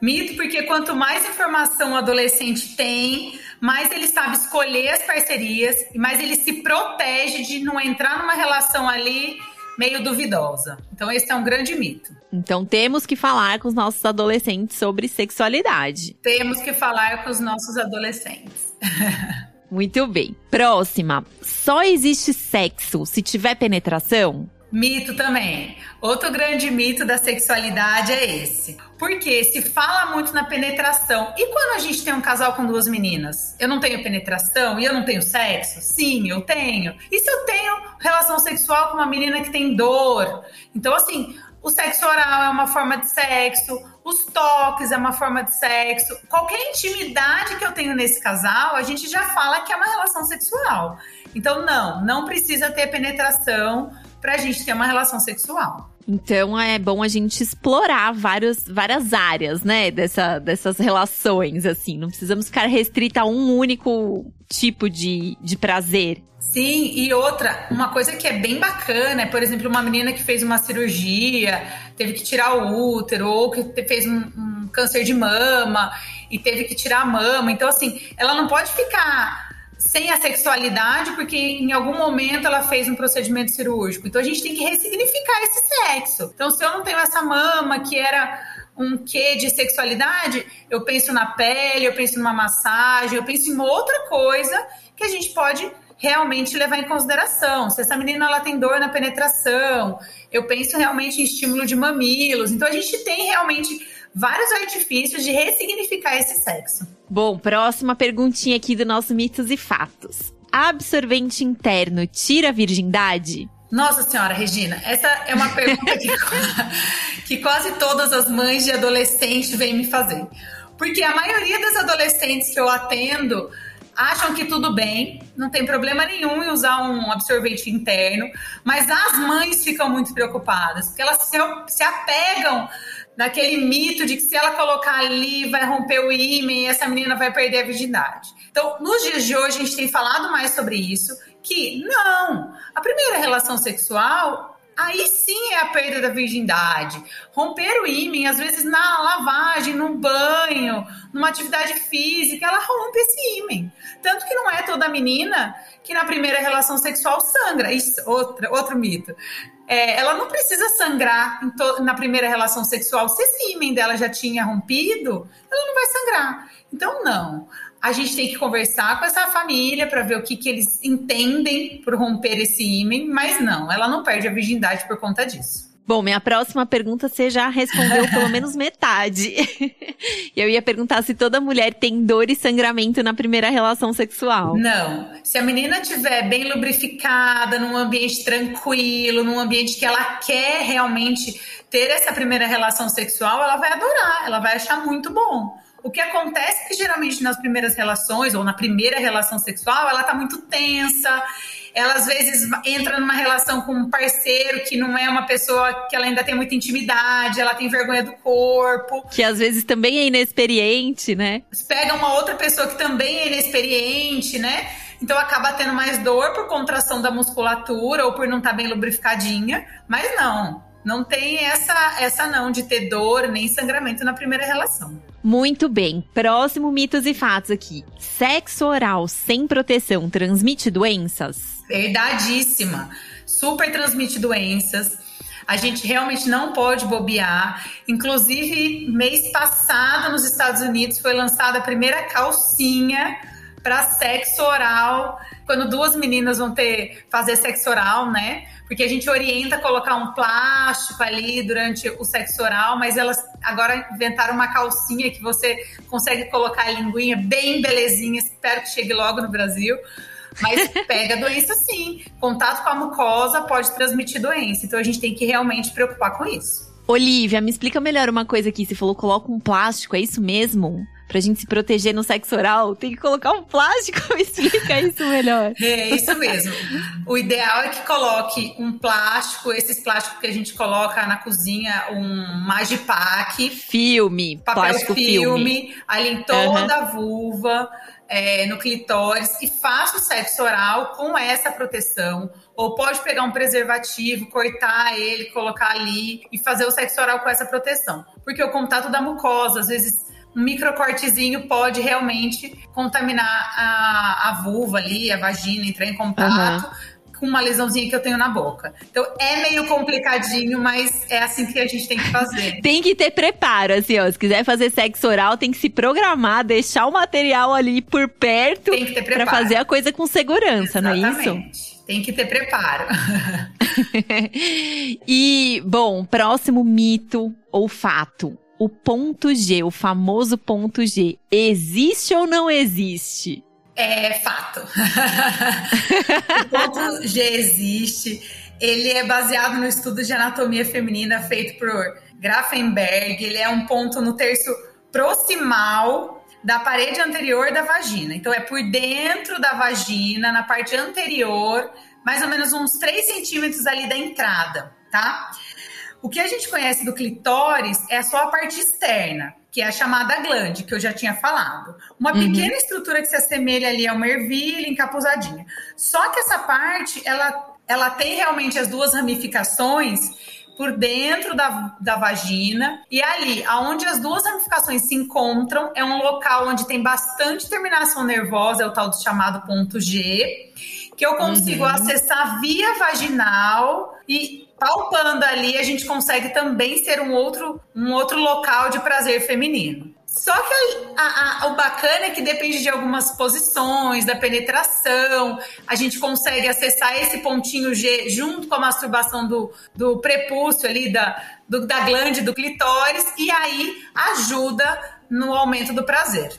Mito, 0.00 0.34
porque 0.34 0.64
quanto 0.64 0.96
mais 0.96 1.28
informação 1.28 1.92
o 1.92 1.96
adolescente 1.96 2.74
tem, 2.76 3.38
mais 3.60 3.90
ele 3.92 4.08
sabe 4.08 4.36
escolher 4.36 4.88
as 4.90 5.02
parcerias 5.02 5.76
e 5.94 5.98
mais 5.98 6.20
ele 6.20 6.34
se 6.34 6.54
protege 6.54 7.42
de 7.42 7.60
não 7.60 7.80
entrar 7.80 8.18
numa 8.18 8.34
relação 8.34 8.88
ali 8.88 9.38
meio 9.78 10.02
duvidosa. 10.02 10.76
Então, 10.92 11.10
esse 11.10 11.30
é 11.30 11.34
um 11.34 11.44
grande 11.44 11.76
mito. 11.76 12.12
Então, 12.32 12.64
temos 12.66 13.06
que 13.06 13.14
falar 13.14 13.60
com 13.60 13.68
os 13.68 13.74
nossos 13.74 14.04
adolescentes 14.04 14.76
sobre 14.76 15.06
sexualidade. 15.06 16.14
Temos 16.20 16.60
que 16.60 16.72
falar 16.72 17.22
com 17.22 17.30
os 17.30 17.38
nossos 17.38 17.76
adolescentes. 17.76 18.74
Muito 19.70 20.06
bem. 20.06 20.34
Próxima. 20.50 21.24
Só 21.40 21.82
existe 21.82 22.32
sexo 22.32 23.06
se 23.06 23.22
tiver 23.22 23.54
penetração? 23.54 24.48
Mito 24.70 25.16
também. 25.16 25.78
Outro 25.98 26.30
grande 26.30 26.70
mito 26.70 27.06
da 27.06 27.16
sexualidade 27.16 28.12
é 28.12 28.42
esse. 28.42 28.76
Porque 28.98 29.42
se 29.44 29.62
fala 29.62 30.12
muito 30.12 30.32
na 30.34 30.44
penetração. 30.44 31.32
E 31.38 31.46
quando 31.46 31.76
a 31.76 31.78
gente 31.78 32.04
tem 32.04 32.12
um 32.12 32.20
casal 32.20 32.52
com 32.52 32.66
duas 32.66 32.86
meninas? 32.86 33.56
Eu 33.58 33.66
não 33.66 33.80
tenho 33.80 34.02
penetração 34.02 34.78
e 34.78 34.84
eu 34.84 34.92
não 34.92 35.04
tenho 35.06 35.22
sexo? 35.22 35.80
Sim, 35.80 36.28
eu 36.28 36.42
tenho. 36.42 36.94
E 37.10 37.18
se 37.18 37.30
eu 37.30 37.44
tenho 37.46 37.82
relação 37.98 38.38
sexual 38.38 38.88
com 38.88 38.94
uma 38.94 39.06
menina 39.06 39.40
que 39.40 39.50
tem 39.50 39.74
dor? 39.74 40.44
Então, 40.74 40.94
assim, 40.94 41.38
o 41.62 41.70
sexo 41.70 42.06
oral 42.06 42.44
é 42.44 42.48
uma 42.50 42.66
forma 42.66 42.98
de 42.98 43.08
sexo, 43.08 43.82
os 44.04 44.26
toques 44.26 44.92
é 44.92 44.96
uma 44.96 45.12
forma 45.12 45.42
de 45.44 45.54
sexo. 45.54 46.14
Qualquer 46.28 46.70
intimidade 46.70 47.56
que 47.56 47.64
eu 47.64 47.72
tenho 47.72 47.94
nesse 47.94 48.20
casal, 48.20 48.76
a 48.76 48.82
gente 48.82 49.08
já 49.08 49.22
fala 49.30 49.62
que 49.62 49.72
é 49.72 49.76
uma 49.76 49.86
relação 49.86 50.24
sexual. 50.24 50.98
Então, 51.34 51.64
não, 51.64 52.04
não 52.04 52.24
precisa 52.26 52.70
ter 52.70 52.86
penetração 52.88 53.90
para 54.20 54.34
a 54.34 54.38
gente 54.38 54.64
ter 54.64 54.72
uma 54.72 54.86
relação 54.86 55.20
sexual. 55.20 55.90
Então 56.06 56.58
é 56.58 56.78
bom 56.78 57.02
a 57.02 57.08
gente 57.08 57.42
explorar 57.42 58.12
vários, 58.12 58.64
várias 58.66 59.12
áreas, 59.12 59.62
né, 59.62 59.90
dessa, 59.90 60.38
dessas 60.38 60.78
relações, 60.78 61.66
assim. 61.66 61.98
Não 61.98 62.08
precisamos 62.08 62.46
ficar 62.46 62.66
restrita 62.66 63.20
a 63.20 63.26
um 63.26 63.56
único 63.56 64.32
tipo 64.48 64.88
de, 64.88 65.36
de 65.40 65.56
prazer. 65.56 66.22
Sim, 66.40 66.92
e 66.94 67.12
outra, 67.12 67.66
uma 67.70 67.88
coisa 67.88 68.16
que 68.16 68.26
é 68.26 68.38
bem 68.38 68.58
bacana 68.58 69.22
é, 69.22 69.26
por 69.26 69.42
exemplo, 69.42 69.68
uma 69.68 69.82
menina 69.82 70.12
que 70.12 70.22
fez 70.22 70.42
uma 70.42 70.56
cirurgia, 70.56 71.62
teve 71.94 72.14
que 72.14 72.22
tirar 72.22 72.54
o 72.54 72.94
útero, 72.96 73.28
ou 73.28 73.50
que 73.50 73.82
fez 73.84 74.06
um, 74.06 74.18
um 74.36 74.68
câncer 74.72 75.04
de 75.04 75.12
mama 75.12 75.92
e 76.30 76.38
teve 76.38 76.64
que 76.64 76.74
tirar 76.74 77.02
a 77.02 77.04
mama. 77.04 77.52
Então, 77.52 77.68
assim, 77.68 78.00
ela 78.16 78.34
não 78.34 78.46
pode 78.46 78.70
ficar 78.72 79.47
sem 79.78 80.10
a 80.10 80.20
sexualidade, 80.20 81.12
porque 81.12 81.36
em 81.36 81.72
algum 81.72 81.96
momento 81.96 82.46
ela 82.46 82.62
fez 82.62 82.88
um 82.88 82.96
procedimento 82.96 83.52
cirúrgico. 83.52 84.08
Então 84.08 84.20
a 84.20 84.24
gente 84.24 84.42
tem 84.42 84.54
que 84.54 84.64
ressignificar 84.64 85.42
esse 85.44 85.68
sexo. 85.68 86.32
Então, 86.34 86.50
se 86.50 86.64
eu 86.64 86.70
não 86.70 86.82
tenho 86.82 86.98
essa 86.98 87.22
mama 87.22 87.78
que 87.80 87.96
era 87.96 88.42
um 88.76 88.98
quê 88.98 89.36
de 89.36 89.50
sexualidade, 89.50 90.44
eu 90.68 90.84
penso 90.84 91.12
na 91.12 91.26
pele, 91.26 91.86
eu 91.86 91.94
penso 91.94 92.18
numa 92.18 92.32
massagem, 92.32 93.16
eu 93.16 93.24
penso 93.24 93.50
em 93.50 93.58
outra 93.58 94.08
coisa 94.08 94.66
que 94.96 95.04
a 95.04 95.08
gente 95.08 95.30
pode 95.30 95.70
realmente 95.96 96.56
levar 96.56 96.78
em 96.78 96.84
consideração. 96.84 97.70
Se 97.70 97.80
essa 97.80 97.96
menina 97.96 98.26
ela 98.26 98.40
tem 98.40 98.58
dor 98.58 98.78
na 98.80 98.88
penetração, 98.88 99.98
eu 100.30 100.44
penso 100.46 100.76
realmente 100.76 101.20
em 101.20 101.24
estímulo 101.24 101.66
de 101.66 101.76
mamilos. 101.76 102.50
Então 102.50 102.66
a 102.66 102.70
gente 102.70 102.98
tem 103.04 103.26
realmente 103.26 103.86
vários 104.14 104.50
artifícios 104.52 105.24
de 105.24 105.30
ressignificar 105.30 106.16
esse 106.16 106.42
sexo. 106.42 106.86
Bom, 107.08 107.38
próxima 107.38 107.94
perguntinha 107.94 108.56
aqui 108.56 108.76
do 108.76 108.84
nosso 108.84 109.14
mitos 109.14 109.50
e 109.50 109.56
fatos. 109.56 110.32
Absorvente 110.50 111.44
interno 111.44 112.06
tira 112.06 112.48
a 112.48 112.52
virgindade? 112.52 113.48
Nossa 113.70 114.02
Senhora, 114.02 114.32
Regina, 114.32 114.80
essa 114.84 115.06
é 115.26 115.34
uma 115.34 115.50
pergunta 115.50 115.98
que, 115.98 116.08
que 117.26 117.36
quase 117.38 117.72
todas 117.72 118.12
as 118.12 118.30
mães 118.30 118.64
de 118.64 118.72
adolescentes 118.72 119.54
vêm 119.54 119.74
me 119.74 119.84
fazer. 119.84 120.26
Porque 120.78 121.02
a 121.02 121.14
maioria 121.14 121.60
das 121.60 121.76
adolescentes 121.76 122.54
que 122.54 122.58
eu 122.58 122.68
atendo 122.68 123.50
acham 123.98 124.32
que 124.32 124.44
tudo 124.44 124.72
bem, 124.72 125.20
não 125.36 125.50
tem 125.50 125.66
problema 125.66 126.06
nenhum 126.06 126.40
em 126.40 126.50
usar 126.50 126.82
um 126.82 127.10
absorvente 127.10 127.68
interno, 127.68 128.30
mas 128.62 128.88
as 128.88 129.18
mães 129.18 129.64
ficam 129.64 129.90
muito 129.90 130.14
preocupadas, 130.14 130.86
porque 130.86 131.02
elas 131.02 131.20
se, 131.24 131.36
se 131.66 131.82
apegam 131.82 132.68
naquele 133.18 133.56
mito 133.56 134.06
de 134.06 134.14
que 134.14 134.22
se 134.22 134.36
ela 134.36 134.52
colocar 134.52 135.00
ali 135.00 135.50
vai 135.50 135.66
romper 135.66 135.98
o 135.98 136.12
ímã 136.12 136.52
e 136.52 136.66
essa 136.66 136.86
menina 136.86 137.16
vai 137.16 137.32
perder 137.32 137.64
a 137.64 137.66
virgindade. 137.66 138.32
Então, 138.48 138.78
nos 138.78 139.02
dias 139.02 139.24
de 139.24 139.36
hoje, 139.36 139.58
a 139.58 139.64
gente 139.64 139.74
tem 139.74 139.88
falado 139.88 140.30
mais 140.30 140.52
sobre 140.52 140.76
isso, 140.76 141.12
que 141.42 141.84
não, 141.84 142.54
a 142.72 142.80
primeira 142.80 143.18
relação 143.18 143.58
sexual 143.58 144.56
aí 144.78 145.08
sim 145.08 145.52
é 145.52 145.58
a 145.58 145.66
perda 145.66 146.00
da 146.00 146.08
virgindade. 146.08 147.02
Romper 147.32 147.82
o 147.82 147.86
ímã, 147.86 148.30
às 148.30 148.38
vezes 148.38 148.64
na 148.64 149.00
lavagem, 149.00 149.74
no 149.74 149.96
banho, 149.96 150.86
numa 151.12 151.28
atividade 151.28 151.74
física, 151.74 152.46
ela 152.46 152.64
rompe 152.64 152.98
esse 153.00 153.38
ímã. 153.40 153.70
Tanto 154.00 154.24
que 154.24 154.34
não 154.34 154.48
é 154.48 154.62
toda 154.62 154.88
menina 154.88 155.54
que 155.82 155.92
na 155.92 156.04
primeira 156.04 156.38
relação 156.38 156.78
sexual 156.78 157.20
sangra. 157.20 157.72
Isso, 157.72 158.00
outra, 158.06 158.50
outro 158.52 158.78
mito. 158.78 159.14
É, 159.66 159.98
ela 159.98 160.14
não 160.14 160.28
precisa 160.28 160.68
sangrar 160.70 161.40
na 161.80 161.94
primeira 161.94 162.28
relação 162.28 162.64
sexual. 162.64 163.08
Se 163.08 163.22
esse 163.22 163.52
ímã 163.52 163.74
dela 163.74 163.96
já 163.96 164.08
tinha 164.08 164.44
rompido, 164.44 165.28
ela 165.50 165.66
não 165.66 165.74
vai 165.74 165.86
sangrar. 165.86 166.50
Então, 166.72 167.02
não 167.02 167.48
a 167.80 167.92
gente 167.92 168.14
tem 168.16 168.28
que 168.28 168.36
conversar 168.36 168.98
com 168.98 169.04
essa 169.04 169.26
família 169.28 169.86
para 169.86 170.02
ver 170.02 170.18
o 170.18 170.22
que, 170.22 170.36
que 170.36 170.48
eles 170.48 170.82
entendem 170.82 171.80
por 171.82 171.94
romper 171.94 172.38
esse 172.40 172.62
ímã, 172.62 173.12
mas 173.12 173.40
não, 173.40 173.70
ela 173.70 173.88
não 173.88 174.02
perde 174.02 174.28
a 174.28 174.32
virgindade 174.32 174.86
por 174.86 174.98
conta 174.98 175.24
disso. 175.24 175.68
Bom, 175.88 176.02
minha 176.02 176.20
próxima 176.20 176.66
pergunta 176.66 177.08
você 177.08 177.30
já 177.30 177.48
respondeu 177.48 178.06
pelo 178.12 178.28
menos 178.28 178.54
metade. 178.54 179.34
Eu 180.36 180.46
ia 180.46 180.60
perguntar 180.60 181.02
se 181.02 181.14
toda 181.14 181.40
mulher 181.40 181.72
tem 181.72 182.04
dor 182.04 182.28
e 182.28 182.36
sangramento 182.36 183.02
na 183.02 183.14
primeira 183.14 183.48
relação 183.48 183.90
sexual. 183.94 184.54
Não. 184.54 185.10
Se 185.24 185.38
a 185.38 185.42
menina 185.42 185.80
estiver 185.80 186.28
bem 186.28 186.52
lubrificada, 186.52 187.58
num 187.58 187.74
ambiente 187.74 188.22
tranquilo, 188.22 189.24
num 189.24 189.38
ambiente 189.38 189.78
que 189.78 189.86
ela 189.86 190.16
quer 190.16 190.60
realmente 190.60 191.40
ter 191.70 191.88
essa 191.90 192.12
primeira 192.12 192.46
relação 192.46 192.90
sexual, 192.90 193.42
ela 193.42 193.56
vai 193.56 193.72
adorar, 193.72 194.24
ela 194.26 194.40
vai 194.40 194.56
achar 194.56 194.84
muito 194.84 195.10
bom. 195.10 195.56
O 195.82 195.90
que 195.90 196.00
acontece 196.00 196.64
é 196.64 196.68
que 196.68 196.74
geralmente 196.74 197.22
nas 197.22 197.36
primeiras 197.36 197.76
relações 197.76 198.34
ou 198.34 198.42
na 198.42 198.52
primeira 198.52 198.98
relação 198.98 199.38
sexual, 199.38 199.88
ela 199.88 200.02
tá 200.02 200.12
muito 200.12 200.42
tensa, 200.42 201.22
ela 201.74 201.94
às 201.94 202.06
vezes 202.06 202.48
entra 202.64 202.98
numa 202.98 203.12
relação 203.12 203.60
com 203.62 203.72
um 203.72 203.88
parceiro 203.88 204.64
que 204.64 204.76
não 204.76 204.98
é 204.98 205.08
uma 205.08 205.26
pessoa 205.26 205.86
que 205.88 205.94
ela 205.94 206.06
ainda 206.06 206.24
tem 206.24 206.34
muita 206.34 206.54
intimidade, 206.54 207.40
ela 207.40 207.54
tem 207.54 207.68
vergonha 207.68 208.02
do 208.02 208.12
corpo. 208.12 209.06
Que 209.08 209.22
às 209.22 209.38
vezes 209.38 209.64
também 209.64 209.98
é 209.98 210.06
inexperiente, 210.06 211.14
né? 211.14 211.42
Pega 211.68 211.94
uma 211.94 212.14
outra 212.14 212.34
pessoa 212.34 212.66
que 212.66 212.76
também 212.76 213.18
é 213.18 213.26
inexperiente, 213.28 214.38
né? 214.38 214.68
Então 215.00 215.16
acaba 215.16 215.52
tendo 215.52 215.72
mais 215.72 215.98
dor 215.98 216.32
por 216.32 216.48
contração 216.48 217.00
da 217.00 217.10
musculatura 217.10 218.04
ou 218.04 218.12
por 218.12 218.26
não 218.26 218.38
estar 218.38 218.50
tá 218.50 218.56
bem 218.56 218.66
lubrificadinha, 218.66 219.64
mas 219.86 220.16
não, 220.16 220.62
não 220.84 221.04
tem 221.04 221.44
essa 221.44 221.96
essa 222.00 222.26
não 222.26 222.50
de 222.50 222.64
ter 222.64 222.88
dor 222.88 223.28
nem 223.28 223.46
sangramento 223.46 224.04
na 224.04 224.12
primeira 224.12 224.44
relação. 224.44 225.00
Muito 225.28 225.68
bem. 225.68 226.02
Próximo 226.14 226.72
mitos 226.72 227.04
e 227.04 227.12
fatos 227.12 227.50
aqui. 227.50 227.84
Sexo 227.98 228.64
oral 228.64 229.06
sem 229.06 229.46
proteção 229.46 230.08
transmite 230.08 230.70
doenças? 230.70 231.62
Verdadíssima. 231.68 232.88
Super 233.26 233.70
transmite 233.70 234.18
doenças. 234.18 234.96
A 235.46 235.58
gente 235.58 235.86
realmente 235.86 236.26
não 236.30 236.54
pode 236.54 236.86
bobear. 236.86 237.62
Inclusive, 237.86 238.90
mês 238.90 239.30
passado, 239.30 240.10
nos 240.12 240.24
Estados 240.24 240.62
Unidos, 240.62 240.98
foi 240.98 241.12
lançada 241.12 241.58
a 241.58 241.60
primeira 241.60 242.04
calcinha 242.04 243.18
para 243.68 243.82
sexo 243.82 244.42
oral, 244.42 245.20
quando 245.44 245.68
duas 245.68 245.94
meninas 245.94 246.38
vão 246.38 246.54
ter 246.54 247.04
fazer 247.10 247.36
sexo 247.36 247.68
oral, 247.68 248.10
né? 248.10 248.46
porque 248.66 248.82
a 248.82 248.88
gente 248.88 249.08
orienta 249.08 249.56
a 249.56 249.60
colocar 249.60 249.96
um 249.96 250.12
plástico 250.12 251.02
ali 251.02 251.42
durante 251.42 251.88
o 251.88 252.04
sexo 252.04 252.42
oral, 252.42 252.78
mas 252.78 252.96
elas 252.98 253.18
agora 253.42 253.88
inventaram 253.94 254.34
uma 254.34 254.48
calcinha 254.48 255.10
que 255.10 255.22
você 255.22 255.56
consegue 255.86 256.26
colocar 256.26 256.64
a 256.64 256.70
linguinha 256.70 257.16
bem 257.16 257.62
belezinha, 257.62 258.18
espero 258.18 258.60
que 258.62 258.68
chegue 258.68 258.92
logo 258.92 259.22
no 259.22 259.28
Brasil. 259.30 259.76
Mas 260.42 260.68
pega 260.86 261.16
doença 261.16 261.54
sim. 261.54 262.04
Contato 262.20 262.62
com 262.62 262.70
a 262.70 262.74
mucosa 262.74 263.42
pode 263.42 263.74
transmitir 263.74 264.20
doença. 264.20 264.66
Então 264.66 264.78
a 264.78 264.82
gente 264.82 265.00
tem 265.00 265.14
que 265.14 265.24
realmente 265.24 265.72
preocupar 265.72 266.16
com 266.16 266.26
isso. 266.26 266.70
Olivia, 266.86 267.40
me 267.40 267.50
explica 267.50 267.80
melhor 267.80 268.08
uma 268.10 268.24
coisa 268.26 268.50
aqui. 268.50 268.66
Você 268.66 268.74
falou 268.74 268.94
coloca 268.94 269.32
um 269.32 269.40
plástico, 269.40 269.96
é 269.96 270.00
isso 270.00 270.20
mesmo? 270.20 270.86
Pra 271.08 271.18
gente 271.20 271.40
se 271.40 271.46
proteger 271.46 271.94
no 271.94 272.04
sexo 272.04 272.36
oral, 272.36 272.76
tem 272.76 272.90
que 272.90 272.98
colocar 272.98 273.32
um 273.32 273.42
plástico? 273.42 273.98
Explica 274.20 274.80
isso 274.80 275.04
melhor. 275.06 275.54
É, 275.60 275.88
isso 275.88 276.14
mesmo. 276.16 276.52
O 277.06 277.16
ideal 277.16 277.62
é 277.62 277.68
que 277.70 277.84
coloque 277.86 278.54
um 278.58 278.78
plástico, 278.78 279.50
esses 279.50 279.80
plásticos 279.82 280.20
que 280.20 280.26
a 280.26 280.32
gente 280.32 280.52
coloca 280.52 281.04
na 281.06 281.16
cozinha, 281.16 281.86
um 281.90 282.44
Magipack. 282.46 283.48
Filme, 283.48 284.36
papel 284.36 284.62
plástico 284.62 284.94
filme, 284.94 285.54
filme. 285.54 285.82
ali 285.88 286.08
em 286.10 286.22
toda 286.22 286.60
uhum. 286.60 286.70
a 286.70 286.80
vulva. 286.84 287.70
É, 288.10 288.46
no 288.46 288.56
clitóris 288.56 289.36
e 289.42 289.48
faça 289.48 289.98
o 289.98 290.00
sexo 290.00 290.42
oral 290.42 290.92
com 290.96 291.16
essa 291.18 291.52
proteção. 291.52 292.30
Ou 292.56 292.74
pode 292.74 293.00
pegar 293.00 293.22
um 293.22 293.30
preservativo, 293.30 294.30
cortar 294.30 294.98
ele, 294.98 295.26
colocar 295.26 295.72
ali 295.72 296.22
e 296.32 296.38
fazer 296.38 296.64
o 296.64 296.70
sexo 296.70 296.98
oral 297.02 297.20
com 297.20 297.28
essa 297.28 297.44
proteção. 297.44 298.06
Porque 298.24 298.42
o 298.42 298.50
contato 298.50 298.90
da 298.90 299.02
mucosa, 299.02 299.60
às 299.60 299.68
vezes 299.68 300.07
um 300.38 300.42
microcortezinho 300.42 301.48
pode 301.48 301.80
realmente 301.80 302.56
contaminar 302.72 303.52
a, 303.56 304.28
a 304.28 304.42
vulva 304.44 304.78
ali, 304.78 305.10
a 305.10 305.16
vagina, 305.16 305.66
entrar 305.66 305.86
em 305.86 305.94
contato. 305.94 306.64
Uhum 306.64 306.98
com 307.18 307.26
uma 307.26 307.40
lesãozinha 307.40 307.88
que 307.88 307.96
eu 307.96 308.00
tenho 308.00 308.16
na 308.16 308.28
boca. 308.28 308.72
Então 308.88 309.04
é 309.18 309.42
meio 309.42 309.66
complicadinho, 309.66 310.60
mas 310.60 311.04
é 311.10 311.18
assim 311.18 311.46
que 311.46 311.58
a 311.58 311.66
gente 311.66 311.88
tem 311.88 311.98
que 311.98 312.10
fazer. 312.12 312.60
tem 312.62 312.80
que 312.80 312.94
ter 312.94 313.10
preparo, 313.10 313.74
assim, 313.74 313.98
ó. 313.98 314.08
Se 314.08 314.16
quiser 314.16 314.44
fazer 314.44 314.70
sexo 314.70 315.08
oral, 315.08 315.36
tem 315.36 315.50
que 315.50 315.58
se 315.58 315.68
programar, 315.68 316.44
deixar 316.44 316.86
o 316.86 316.92
material 316.92 317.52
ali 317.52 317.82
por 317.82 318.08
perto. 318.08 318.70
Tem 318.70 318.86
que 318.86 318.92
ter 318.92 319.02
preparo. 319.02 319.28
Pra 319.28 319.36
fazer 319.36 319.56
a 319.56 319.64
coisa 319.64 319.92
com 319.92 320.06
segurança, 320.06 320.78
Exatamente. 320.78 321.26
não 321.26 321.34
é 321.34 321.50
isso? 321.50 321.84
Tem 321.84 322.02
que 322.02 322.12
ter 322.12 322.26
preparo. 322.26 322.86
e, 325.04 325.60
bom, 325.66 326.04
próximo 326.04 326.62
mito 326.62 327.34
ou 327.50 327.66
fato 327.66 328.38
o 328.58 328.68
ponto 328.68 329.34
G, 329.34 329.62
o 329.62 329.70
famoso 329.70 330.36
ponto 330.36 330.84
G, 330.84 331.18
existe 331.30 332.14
ou 332.14 332.26
não 332.26 332.50
existe? 332.50 333.44
É 333.76 334.14
fato. 334.14 334.60
o 336.44 336.48
ponto 336.48 337.06
G 337.06 337.20
existe. 337.20 338.20
Ele 338.60 338.90
é 338.90 339.04
baseado 339.04 339.54
no 339.54 339.66
estudo 339.66 340.02
de 340.02 340.12
anatomia 340.12 340.64
feminina 340.64 341.22
feito 341.22 341.58
por 341.58 341.70
Grafenberg. 342.14 343.22
Ele 343.22 343.38
é 343.38 343.48
um 343.48 343.66
ponto 343.66 344.00
no 344.00 344.16
terço 344.16 344.52
proximal 344.90 346.26
da 346.42 346.58
parede 346.58 347.00
anterior 347.00 347.52
da 347.52 347.62
vagina. 347.62 348.14
Então, 348.14 348.32
é 348.32 348.40
por 348.40 348.60
dentro 348.70 349.40
da 349.40 349.54
vagina, 349.54 350.32
na 350.32 350.42
parte 350.42 350.74
anterior, 350.74 351.70
mais 352.04 352.22
ou 352.22 352.28
menos 352.28 352.52
uns 352.52 352.72
3 352.78 353.04
centímetros 353.06 353.66
ali 353.66 353.88
da 353.88 353.96
entrada, 353.96 354.72
tá? 354.90 355.30
O 356.00 356.08
que 356.08 356.20
a 356.20 356.26
gente 356.26 356.48
conhece 356.48 356.84
do 356.84 356.92
clitóris 356.92 357.84
é 357.90 358.02
só 358.02 358.24
a 358.24 358.26
parte 358.28 358.60
externa, 358.60 359.34
que 359.50 359.60
é 359.60 359.66
a 359.66 359.72
chamada 359.72 360.20
glande, 360.20 360.62
que 360.62 360.74
eu 360.74 360.80
já 360.80 360.92
tinha 360.92 361.14
falado. 361.14 361.74
Uma 361.98 362.12
uhum. 362.12 362.32
pequena 362.32 362.54
estrutura 362.54 363.00
que 363.00 363.08
se 363.08 363.16
assemelha 363.16 363.68
ali 363.68 363.86
a 363.86 363.92
uma 363.92 364.06
ervilha 364.06 364.68
encapusadinha. 364.68 365.44
Só 365.76 366.10
que 366.10 366.20
essa 366.20 366.38
parte, 366.38 367.02
ela, 367.04 367.56
ela 367.66 367.90
tem 367.90 368.16
realmente 368.16 368.58
as 368.58 368.68
duas 368.68 368.94
ramificações 368.94 370.00
por 370.56 370.76
dentro 370.76 371.36
da, 371.36 371.76
da 371.80 371.94
vagina 371.94 372.82
e 372.90 373.00
ali, 373.00 373.44
aonde 373.44 373.86
as 373.86 374.00
duas 374.00 374.24
ramificações 374.24 374.82
se 374.82 374.94
encontram, 374.94 375.70
é 375.74 375.84
um 375.84 376.02
local 376.02 376.48
onde 376.48 376.66
tem 376.66 376.82
bastante 376.82 377.48
terminação 377.48 378.04
nervosa, 378.04 378.64
é 378.64 378.66
o 378.66 378.72
tal 378.72 378.90
do 378.90 379.00
chamado 379.00 379.46
ponto 379.46 379.80
G, 379.80 380.52
que 380.96 381.06
eu 381.06 381.14
consigo 381.14 381.62
uhum. 381.62 381.70
acessar 381.70 382.40
via 382.40 382.76
vaginal 382.76 383.96
e 384.08 384.47
palpando 384.58 385.24
ali, 385.24 385.56
a 385.56 385.62
gente 385.62 385.86
consegue 385.86 386.30
também 386.30 386.82
ser 386.84 387.00
um 387.00 387.12
outro, 387.14 387.60
um 387.74 387.92
outro 387.92 388.18
local 388.18 388.70
de 388.70 388.80
prazer 388.80 389.20
feminino. 389.26 389.94
Só 390.06 390.32
que 390.32 390.94
a, 390.96 391.44
a, 391.44 391.46
o 391.48 391.54
bacana 391.54 392.06
é 392.06 392.10
que 392.10 392.22
depende 392.22 392.62
de 392.62 392.68
algumas 392.68 393.12
posições, 393.12 394.06
da 394.06 394.16
penetração, 394.16 395.38
a 395.66 395.74
gente 395.74 395.98
consegue 395.98 396.48
acessar 396.48 396.96
esse 397.00 397.18
pontinho 397.18 397.74
G 397.74 398.08
junto 398.08 398.48
com 398.48 398.54
a 398.54 398.58
masturbação 398.60 399.28
do, 399.28 399.52
do 399.76 400.00
prepúcio 400.00 400.68
ali, 400.68 400.90
da, 400.90 401.22
do, 401.48 401.66
da 401.66 401.80
glande 401.80 402.22
do 402.22 402.34
clitóris, 402.34 403.06
e 403.18 403.30
aí 403.30 403.76
ajuda 403.94 404.98
no 405.10 405.34
aumento 405.34 405.72
do 405.74 405.84
prazer. 405.84 406.32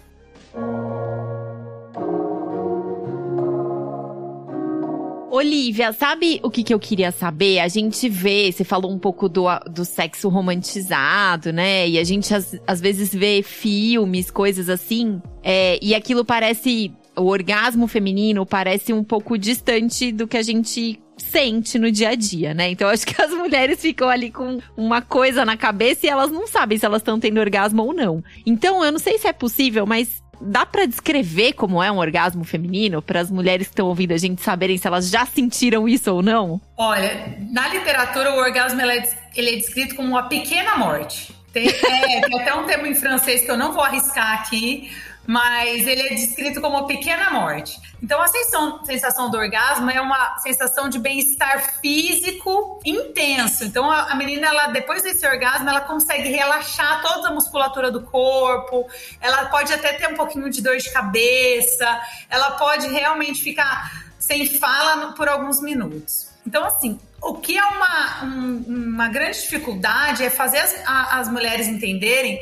Olivia, 5.31 5.93
sabe 5.93 6.39
o 6.43 6.49
que, 6.49 6.63
que 6.63 6.73
eu 6.73 6.79
queria 6.79 7.11
saber? 7.11 7.59
A 7.59 7.67
gente 7.67 8.09
vê, 8.09 8.51
você 8.51 8.63
falou 8.63 8.91
um 8.91 8.97
pouco 8.97 9.29
do, 9.29 9.45
do 9.71 9.85
sexo 9.85 10.27
romantizado, 10.27 11.53
né? 11.53 11.87
E 11.87 11.99
a 11.99 12.03
gente 12.03 12.33
às, 12.33 12.81
vezes 12.81 13.13
vê 13.13 13.43
filmes, 13.43 14.31
coisas 14.31 14.69
assim, 14.69 15.21
é, 15.43 15.77
e 15.81 15.93
aquilo 15.93 16.25
parece. 16.25 16.91
O 17.15 17.25
orgasmo 17.25 17.85
feminino 17.85 18.45
parece 18.45 18.93
um 18.93 19.03
pouco 19.03 19.37
distante 19.37 20.09
do 20.09 20.25
que 20.25 20.37
a 20.37 20.41
gente 20.41 21.01
sente 21.17 21.77
no 21.77 21.91
dia 21.91 22.09
a 22.09 22.15
dia, 22.15 22.53
né? 22.53 22.71
Então 22.71 22.87
acho 22.87 23.05
que 23.05 23.21
as 23.21 23.31
mulheres 23.31 23.81
ficam 23.81 24.07
ali 24.07 24.31
com 24.31 24.59
uma 24.77 25.01
coisa 25.01 25.43
na 25.43 25.57
cabeça 25.57 26.05
e 26.05 26.09
elas 26.09 26.31
não 26.31 26.47
sabem 26.47 26.77
se 26.77 26.85
elas 26.85 27.01
estão 27.01 27.19
tendo 27.19 27.39
orgasmo 27.39 27.83
ou 27.83 27.93
não. 27.93 28.23
Então 28.45 28.83
eu 28.85 28.91
não 28.91 28.99
sei 28.99 29.17
se 29.17 29.27
é 29.27 29.33
possível, 29.33 29.85
mas 29.85 30.23
dá 30.41 30.65
para 30.65 30.85
descrever 30.85 31.53
como 31.53 31.81
é 31.81 31.91
um 31.91 31.97
orgasmo 31.97 32.43
feminino 32.43 33.01
para 33.01 33.19
as 33.19 33.29
mulheres 33.29 33.67
que 33.67 33.73
estão 33.73 33.87
ouvindo 33.87 34.13
a 34.13 34.17
gente 34.17 34.41
saberem 34.41 34.77
se 34.77 34.87
elas 34.87 35.09
já 35.09 35.25
sentiram 35.25 35.87
isso 35.87 36.13
ou 36.13 36.21
não? 36.21 36.61
Olha, 36.77 37.37
na 37.51 37.67
literatura 37.67 38.33
o 38.33 38.37
orgasmo 38.37 38.81
ele 38.81 38.99
é, 38.99 39.09
ele 39.35 39.49
é 39.51 39.55
descrito 39.57 39.95
como 39.95 40.09
uma 40.09 40.23
pequena 40.23 40.77
morte. 40.77 41.35
Tem, 41.51 41.67
é, 41.67 42.21
tem 42.21 42.41
até 42.41 42.53
um 42.53 42.65
termo 42.65 42.85
em 42.85 42.95
francês 42.95 43.41
que 43.41 43.49
eu 43.49 43.57
não 43.57 43.73
vou 43.73 43.83
arriscar 43.83 44.39
aqui, 44.39 44.91
mas 45.29 45.85
ele 45.85 46.01
é 46.01 46.15
descrito 46.15 46.59
como 46.59 46.87
pequena 46.87 47.29
morte. 47.29 47.79
Então, 48.01 48.19
a 48.19 48.27
sensação, 48.27 48.83
sensação 48.83 49.29
do 49.29 49.37
orgasmo 49.37 49.87
é 49.91 50.01
uma 50.01 50.39
sensação 50.39 50.89
de 50.89 50.97
bem-estar 50.97 51.79
físico 51.79 52.79
intenso. 52.83 53.63
Então, 53.63 53.91
a, 53.91 54.05
a, 54.05 54.15
menina, 54.15 54.47
ela 54.47 54.67
depois 54.69 55.03
desse 55.03 55.27
orgasmo, 55.27 55.69
ela 55.69 55.81
consegue 55.81 56.29
relaxar 56.29 57.03
toda 57.03 57.27
a 57.27 57.31
musculatura 57.31 57.91
do 57.91 58.01
corpo, 58.01 58.87
ela 59.21 59.45
pode 59.49 59.71
até 59.71 59.93
ter 59.93 60.07
um 60.07 60.15
pouquinho 60.15 60.49
de 60.49 60.63
dor 60.63 60.77
de 60.77 60.91
cabeça, 60.91 62.01
ela 62.27 62.53
pode 62.53 62.87
realmente 62.87 63.43
ficar 63.43 64.09
sem 64.17 64.47
fala 64.57 65.11
por 65.11 65.29
alguns 65.29 65.61
minutos. 65.61 66.27
Então, 66.43 66.65
assim, 66.65 66.99
o 67.21 67.35
que 67.35 67.55
é 67.55 67.65
uma, 67.65 68.23
um, 68.23 68.63
uma 68.67 69.09
grande 69.09 69.39
dificuldade 69.39 70.23
é 70.23 70.31
fazer 70.31 70.57
as, 70.57 70.75
a, 70.87 71.19
as 71.19 71.29
mulheres 71.29 71.67
entenderem 71.67 72.39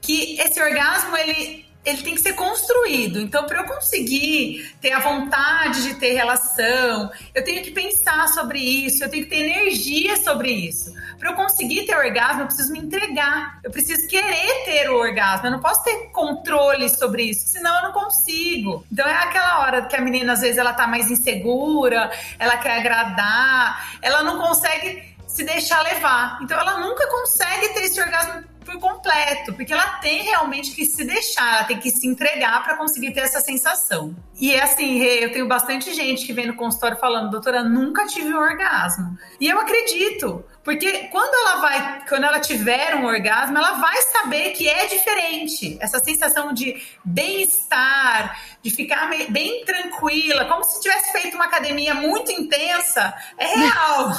que 0.00 0.40
esse 0.40 0.58
orgasmo 0.62 1.14
ele 1.18 1.63
ele 1.84 2.02
tem 2.02 2.14
que 2.14 2.20
ser 2.20 2.32
construído. 2.32 3.20
Então, 3.20 3.46
para 3.46 3.60
eu 3.60 3.64
conseguir 3.64 4.74
ter 4.80 4.92
a 4.92 5.00
vontade 5.00 5.82
de 5.82 5.94
ter 5.94 6.14
relação, 6.14 7.10
eu 7.34 7.44
tenho 7.44 7.62
que 7.62 7.70
pensar 7.70 8.26
sobre 8.28 8.58
isso, 8.58 9.04
eu 9.04 9.10
tenho 9.10 9.24
que 9.24 9.30
ter 9.30 9.40
energia 9.40 10.16
sobre 10.16 10.50
isso. 10.50 10.92
Para 11.18 11.30
eu 11.30 11.34
conseguir 11.34 11.84
ter 11.84 11.96
orgasmo, 11.96 12.42
eu 12.42 12.46
preciso 12.46 12.72
me 12.72 12.78
entregar. 12.78 13.60
Eu 13.62 13.70
preciso 13.70 14.08
querer 14.08 14.64
ter 14.64 14.90
o 14.90 14.96
orgasmo. 14.96 15.46
Eu 15.46 15.52
não 15.52 15.60
posso 15.60 15.84
ter 15.84 16.10
controle 16.10 16.88
sobre 16.88 17.24
isso, 17.24 17.48
senão 17.48 17.76
eu 17.76 17.82
não 17.82 17.92
consigo. 17.92 18.84
Então, 18.90 19.06
é 19.06 19.14
aquela 19.14 19.60
hora 19.60 19.82
que 19.82 19.96
a 19.96 20.00
menina, 20.00 20.32
às 20.32 20.40
vezes, 20.40 20.56
ela 20.56 20.72
tá 20.72 20.86
mais 20.86 21.10
insegura, 21.10 22.10
ela 22.38 22.56
quer 22.56 22.78
agradar, 22.78 23.98
ela 24.00 24.22
não 24.22 24.38
consegue 24.38 25.14
se 25.26 25.44
deixar 25.44 25.82
levar. 25.82 26.38
Então, 26.42 26.58
ela 26.58 26.78
nunca 26.78 27.06
consegue 27.08 27.68
ter 27.70 27.82
esse 27.82 28.00
orgasmo 28.00 28.44
por 28.64 28.78
completo, 28.78 29.52
porque 29.54 29.72
ela 29.72 29.98
tem 29.98 30.22
realmente 30.22 30.72
que 30.72 30.84
se 30.84 31.04
deixar, 31.04 31.56
ela 31.56 31.64
tem 31.64 31.78
que 31.78 31.90
se 31.90 32.06
entregar 32.06 32.62
para 32.62 32.76
conseguir 32.76 33.12
ter 33.12 33.20
essa 33.20 33.40
sensação. 33.40 34.14
E 34.40 34.52
é 34.52 34.62
assim, 34.62 34.98
eu 35.02 35.32
tenho 35.32 35.46
bastante 35.46 35.92
gente 35.94 36.26
que 36.26 36.32
vem 36.32 36.46
no 36.46 36.54
consultório 36.54 36.98
falando, 36.98 37.30
doutora, 37.30 37.62
nunca 37.62 38.06
tive 38.06 38.34
um 38.34 38.38
orgasmo. 38.38 39.16
E 39.40 39.48
eu 39.48 39.60
acredito, 39.60 40.44
porque 40.64 41.08
quando 41.08 41.34
ela 41.34 41.60
vai, 41.60 42.02
quando 42.08 42.24
ela 42.24 42.40
tiver 42.40 42.94
um 42.96 43.04
orgasmo, 43.04 43.58
ela 43.58 43.72
vai 43.72 44.00
saber 44.02 44.52
que 44.52 44.66
é 44.66 44.86
diferente. 44.86 45.76
Essa 45.78 46.02
sensação 46.02 46.54
de 46.54 46.82
bem-estar, 47.04 48.40
de 48.62 48.70
ficar 48.70 49.10
bem 49.28 49.62
tranquila, 49.66 50.46
como 50.46 50.64
se 50.64 50.80
tivesse 50.80 51.12
feito 51.12 51.34
uma 51.34 51.44
academia 51.44 51.94
muito 51.94 52.32
intensa, 52.32 53.14
é 53.36 53.46
real. 53.46 54.10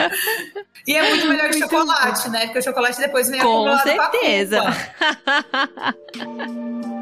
e 0.88 0.96
é 0.96 1.10
muito 1.10 1.28
melhor 1.28 1.50
que 1.50 1.58
muito 1.58 1.70
chocolate, 1.70 2.24
bom. 2.24 2.30
né? 2.30 2.40
Porque 2.46 2.58
o 2.60 2.64
chocolate 2.64 2.98
depois 2.98 3.28
vem 3.28 3.40
com 3.40 3.48
acumulado 3.48 3.82
certeza. 3.82 4.62
com 4.62 4.68
a 4.68 5.92
culpa. 6.24 6.84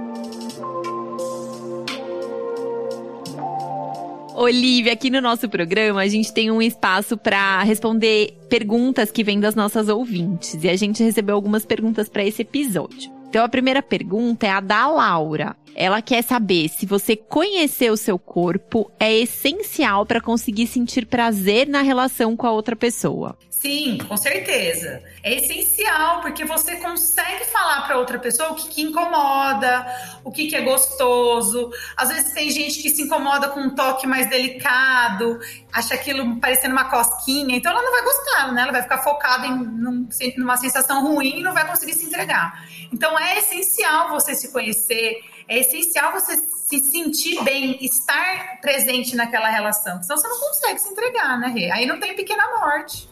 Olivia, 4.35 4.93
aqui 4.93 5.11
no 5.11 5.21
nosso 5.21 5.49
programa 5.49 6.01
a 6.01 6.09
gente 6.09 6.33
tem 6.33 6.51
um 6.51 6.63
espaço 6.63 7.17
para 7.17 7.63
responder 7.63 8.35
perguntas 8.49 9.11
que 9.11 9.23
vêm 9.23 9.39
das 9.39 9.55
nossas 9.55 9.89
ouvintes 9.89 10.63
e 10.63 10.69
a 10.69 10.77
gente 10.77 11.03
recebeu 11.03 11.35
algumas 11.35 11.65
perguntas 11.65 12.09
para 12.09 12.25
esse 12.25 12.43
episódio. 12.43 13.22
Então 13.33 13.47
a 13.47 13.49
primeira 13.49 13.83
pergunta 13.83 14.47
é 14.47 14.51
a 14.51 14.61
da 14.61 14.87
Laura. 14.87 15.57
Ela 15.75 16.03
quer 16.03 16.23
saber 16.23 16.69
se 16.69 16.85
você 16.85 17.17
conhecer 17.17 17.91
o 17.91 17.97
seu 17.97 18.19
corpo 18.19 18.93
é 19.01 19.11
essencial 19.11 20.05
para 20.05 20.21
conseguir 20.21 20.67
sentir 20.67 21.07
prazer 21.07 21.67
na 21.67 21.81
relação 21.81 22.37
com 22.37 22.47
a 22.47 22.53
outra 22.53 22.77
pessoa. 22.77 23.35
Sim, 23.63 23.99
com 24.09 24.17
certeza. 24.17 25.01
É 25.23 25.37
essencial, 25.37 26.21
porque 26.21 26.45
você 26.45 26.77
consegue 26.79 27.45
falar 27.45 27.83
para 27.87 27.97
outra 27.97 28.19
pessoa 28.19 28.51
o 28.51 28.55
que, 28.57 28.69
que 28.69 28.83
incomoda, 28.83 29.87
o 30.25 30.33
que, 30.33 30.49
que 30.49 30.57
é 30.57 30.63
gostoso. 30.63 31.71
Às 31.97 32.09
vezes 32.09 32.33
tem 32.33 32.51
gente 32.51 32.83
que 32.83 32.91
se 32.91 33.03
incomoda 33.03 33.49
com 33.51 33.61
um 33.61 33.71
toque 33.73 34.05
mais 34.05 34.29
delicado, 34.29 35.39
acha 35.73 35.95
aquilo 35.95 36.41
parecendo 36.41 36.73
uma 36.75 36.91
cosquinha, 36.91 37.57
então 37.57 37.71
ela 37.71 37.83
não 37.83 37.93
vai 37.93 38.03
gostar, 38.03 38.53
né? 38.53 38.63
Ela 38.63 38.73
vai 38.73 38.83
ficar 38.83 38.99
focada 38.99 39.47
em 39.47 39.57
num, 39.57 40.09
numa 40.39 40.57
sensação 40.57 41.01
ruim 41.07 41.39
e 41.39 41.43
não 41.43 41.55
vai 41.55 41.65
conseguir 41.65 41.95
se 41.95 42.05
entregar. 42.05 42.67
Então 42.93 43.17
é 43.29 43.39
essencial 43.39 44.11
você 44.11 44.35
se 44.35 44.53
conhecer, 44.53 45.21
é 45.49 45.61
essencial 45.61 46.13
você 46.13 46.37
se 46.37 46.81
sentir 46.81 47.43
bem, 47.45 47.79
estar 47.85 48.61
presente 48.61 49.15
naquela 49.15 49.49
relação. 49.49 50.03
Senão 50.03 50.17
você 50.17 50.29
não 50.29 50.41
consegue 50.41 50.79
se 50.79 50.89
entregar, 50.89 51.39
né, 51.39 51.49
Rê? 51.49 51.71
Aí 51.71 51.87
não 51.87 52.01
tem 52.01 52.15
pequena 52.15 52.45
morte. 52.59 53.09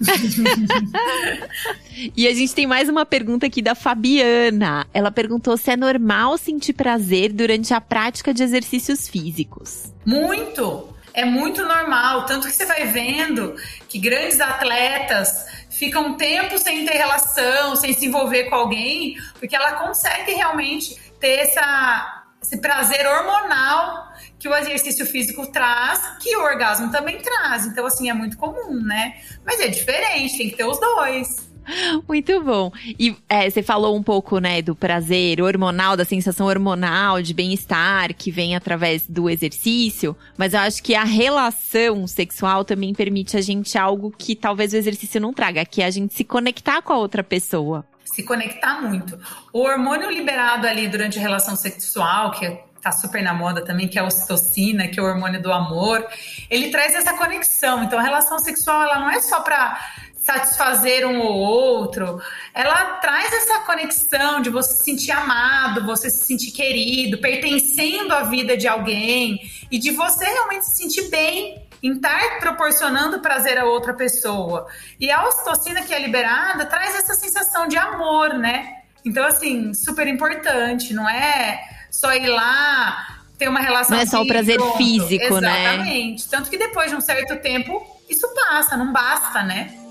e 2.16 2.26
a 2.26 2.34
gente 2.34 2.54
tem 2.54 2.66
mais 2.66 2.88
uma 2.88 3.06
pergunta 3.06 3.46
aqui 3.46 3.62
da 3.62 3.74
Fabiana. 3.74 4.86
Ela 4.92 5.10
perguntou 5.10 5.56
se 5.56 5.70
é 5.70 5.76
normal 5.76 6.36
sentir 6.38 6.72
prazer 6.72 7.32
durante 7.32 7.72
a 7.72 7.80
prática 7.80 8.34
de 8.34 8.42
exercícios 8.42 9.08
físicos. 9.08 9.92
Muito! 10.04 10.88
É 11.14 11.24
muito 11.24 11.64
normal. 11.64 12.26
Tanto 12.26 12.46
que 12.46 12.52
você 12.52 12.64
vai 12.64 12.86
vendo 12.86 13.54
que 13.88 13.98
grandes 13.98 14.40
atletas 14.40 15.46
ficam 15.70 16.08
um 16.08 16.14
tempo 16.14 16.58
sem 16.58 16.84
ter 16.86 16.94
relação, 16.94 17.76
sem 17.76 17.92
se 17.92 18.06
envolver 18.06 18.44
com 18.44 18.54
alguém, 18.54 19.16
porque 19.38 19.56
ela 19.56 19.72
consegue 19.72 20.32
realmente 20.32 20.96
ter 21.18 21.40
essa, 21.40 22.24
esse 22.40 22.58
prazer 22.58 23.06
hormonal 23.06 24.12
que 24.38 24.48
o 24.48 24.54
exercício 24.54 25.06
físico 25.06 25.46
traz, 25.46 26.00
que 26.18 26.36
o 26.36 26.42
orgasmo 26.42 26.90
também 26.90 27.18
traz. 27.18 27.66
Então, 27.66 27.86
assim, 27.86 28.10
é 28.10 28.12
muito 28.12 28.36
comum, 28.36 28.82
né? 28.82 29.14
Mas 29.44 29.60
é 29.60 29.68
diferente, 29.68 30.36
tem 30.36 30.50
que 30.50 30.56
ter 30.56 30.64
os 30.64 30.80
dois. 30.80 31.51
Muito 32.08 32.40
bom. 32.42 32.72
E 32.98 33.16
é, 33.28 33.48
você 33.48 33.62
falou 33.62 33.96
um 33.96 34.02
pouco, 34.02 34.38
né, 34.38 34.62
do 34.62 34.74
prazer 34.74 35.40
hormonal, 35.40 35.96
da 35.96 36.04
sensação 36.04 36.46
hormonal 36.46 37.22
de 37.22 37.34
bem-estar 37.34 38.14
que 38.14 38.30
vem 38.30 38.56
através 38.56 39.06
do 39.06 39.28
exercício, 39.28 40.16
mas 40.36 40.54
eu 40.54 40.60
acho 40.60 40.82
que 40.82 40.94
a 40.94 41.04
relação 41.04 42.06
sexual 42.06 42.64
também 42.64 42.94
permite 42.94 43.36
a 43.36 43.40
gente 43.40 43.78
algo 43.78 44.12
que 44.16 44.34
talvez 44.34 44.72
o 44.72 44.76
exercício 44.76 45.20
não 45.20 45.32
traga, 45.32 45.64
que 45.64 45.82
é 45.82 45.86
a 45.86 45.90
gente 45.90 46.14
se 46.14 46.24
conectar 46.24 46.82
com 46.82 46.92
a 46.92 46.98
outra 46.98 47.22
pessoa. 47.22 47.84
Se 48.04 48.22
conectar 48.22 48.82
muito. 48.82 49.18
O 49.52 49.60
hormônio 49.60 50.10
liberado 50.10 50.66
ali 50.66 50.88
durante 50.88 51.18
a 51.18 51.22
relação 51.22 51.56
sexual, 51.56 52.30
que 52.32 52.46
tá 52.82 52.90
super 52.90 53.22
na 53.22 53.32
moda 53.32 53.64
também, 53.64 53.86
que 53.86 53.96
é 53.96 54.02
a 54.02 54.04
ocitocina, 54.04 54.88
que 54.88 54.98
é 54.98 55.02
o 55.02 55.06
hormônio 55.06 55.40
do 55.40 55.52
amor, 55.52 56.04
ele 56.50 56.70
traz 56.70 56.94
essa 56.94 57.16
conexão. 57.16 57.84
Então, 57.84 57.98
a 57.98 58.02
relação 58.02 58.38
sexual, 58.40 58.82
ela 58.82 58.98
não 58.98 59.10
é 59.10 59.20
só 59.20 59.40
para 59.40 59.80
satisfazer 60.22 61.06
um 61.06 61.20
ou 61.20 61.34
outro, 61.34 62.20
ela 62.54 62.98
traz 62.98 63.32
essa 63.32 63.60
conexão 63.60 64.40
de 64.40 64.50
você 64.50 64.74
se 64.74 64.84
sentir 64.84 65.10
amado, 65.10 65.84
você 65.84 66.08
se 66.08 66.24
sentir 66.24 66.52
querido, 66.52 67.18
pertencendo 67.18 68.14
à 68.14 68.22
vida 68.22 68.56
de 68.56 68.68
alguém 68.68 69.40
e 69.70 69.78
de 69.78 69.90
você 69.90 70.24
realmente 70.24 70.66
se 70.66 70.76
sentir 70.76 71.08
bem 71.08 71.66
em 71.82 71.94
estar 71.94 72.38
proporcionando 72.38 73.18
prazer 73.18 73.58
a 73.58 73.64
outra 73.64 73.92
pessoa. 73.92 74.66
E 75.00 75.10
a 75.10 75.26
ocitocina 75.26 75.82
que 75.82 75.92
é 75.92 75.98
liberada 75.98 76.64
traz 76.66 76.94
essa 76.94 77.14
sensação 77.14 77.66
de 77.66 77.76
amor, 77.76 78.34
né? 78.34 78.82
Então, 79.04 79.24
assim, 79.26 79.74
super 79.74 80.06
importante, 80.06 80.94
não 80.94 81.08
é 81.08 81.60
só 81.90 82.14
ir 82.14 82.28
lá 82.28 83.18
ter 83.36 83.48
uma 83.48 83.58
relação. 83.58 83.96
Não 83.96 84.02
é 84.02 84.06
só 84.06 84.22
o 84.22 84.26
prazer 84.28 84.56
pronto. 84.56 84.76
físico, 84.76 85.24
Exatamente. 85.24 85.40
né? 85.40 85.74
Exatamente. 85.74 86.28
Tanto 86.28 86.48
que 86.48 86.56
depois 86.56 86.90
de 86.90 86.96
um 86.96 87.00
certo 87.00 87.36
tempo, 87.42 87.84
isso 88.08 88.32
passa, 88.32 88.76
não 88.76 88.92
basta, 88.92 89.42
né? 89.42 89.81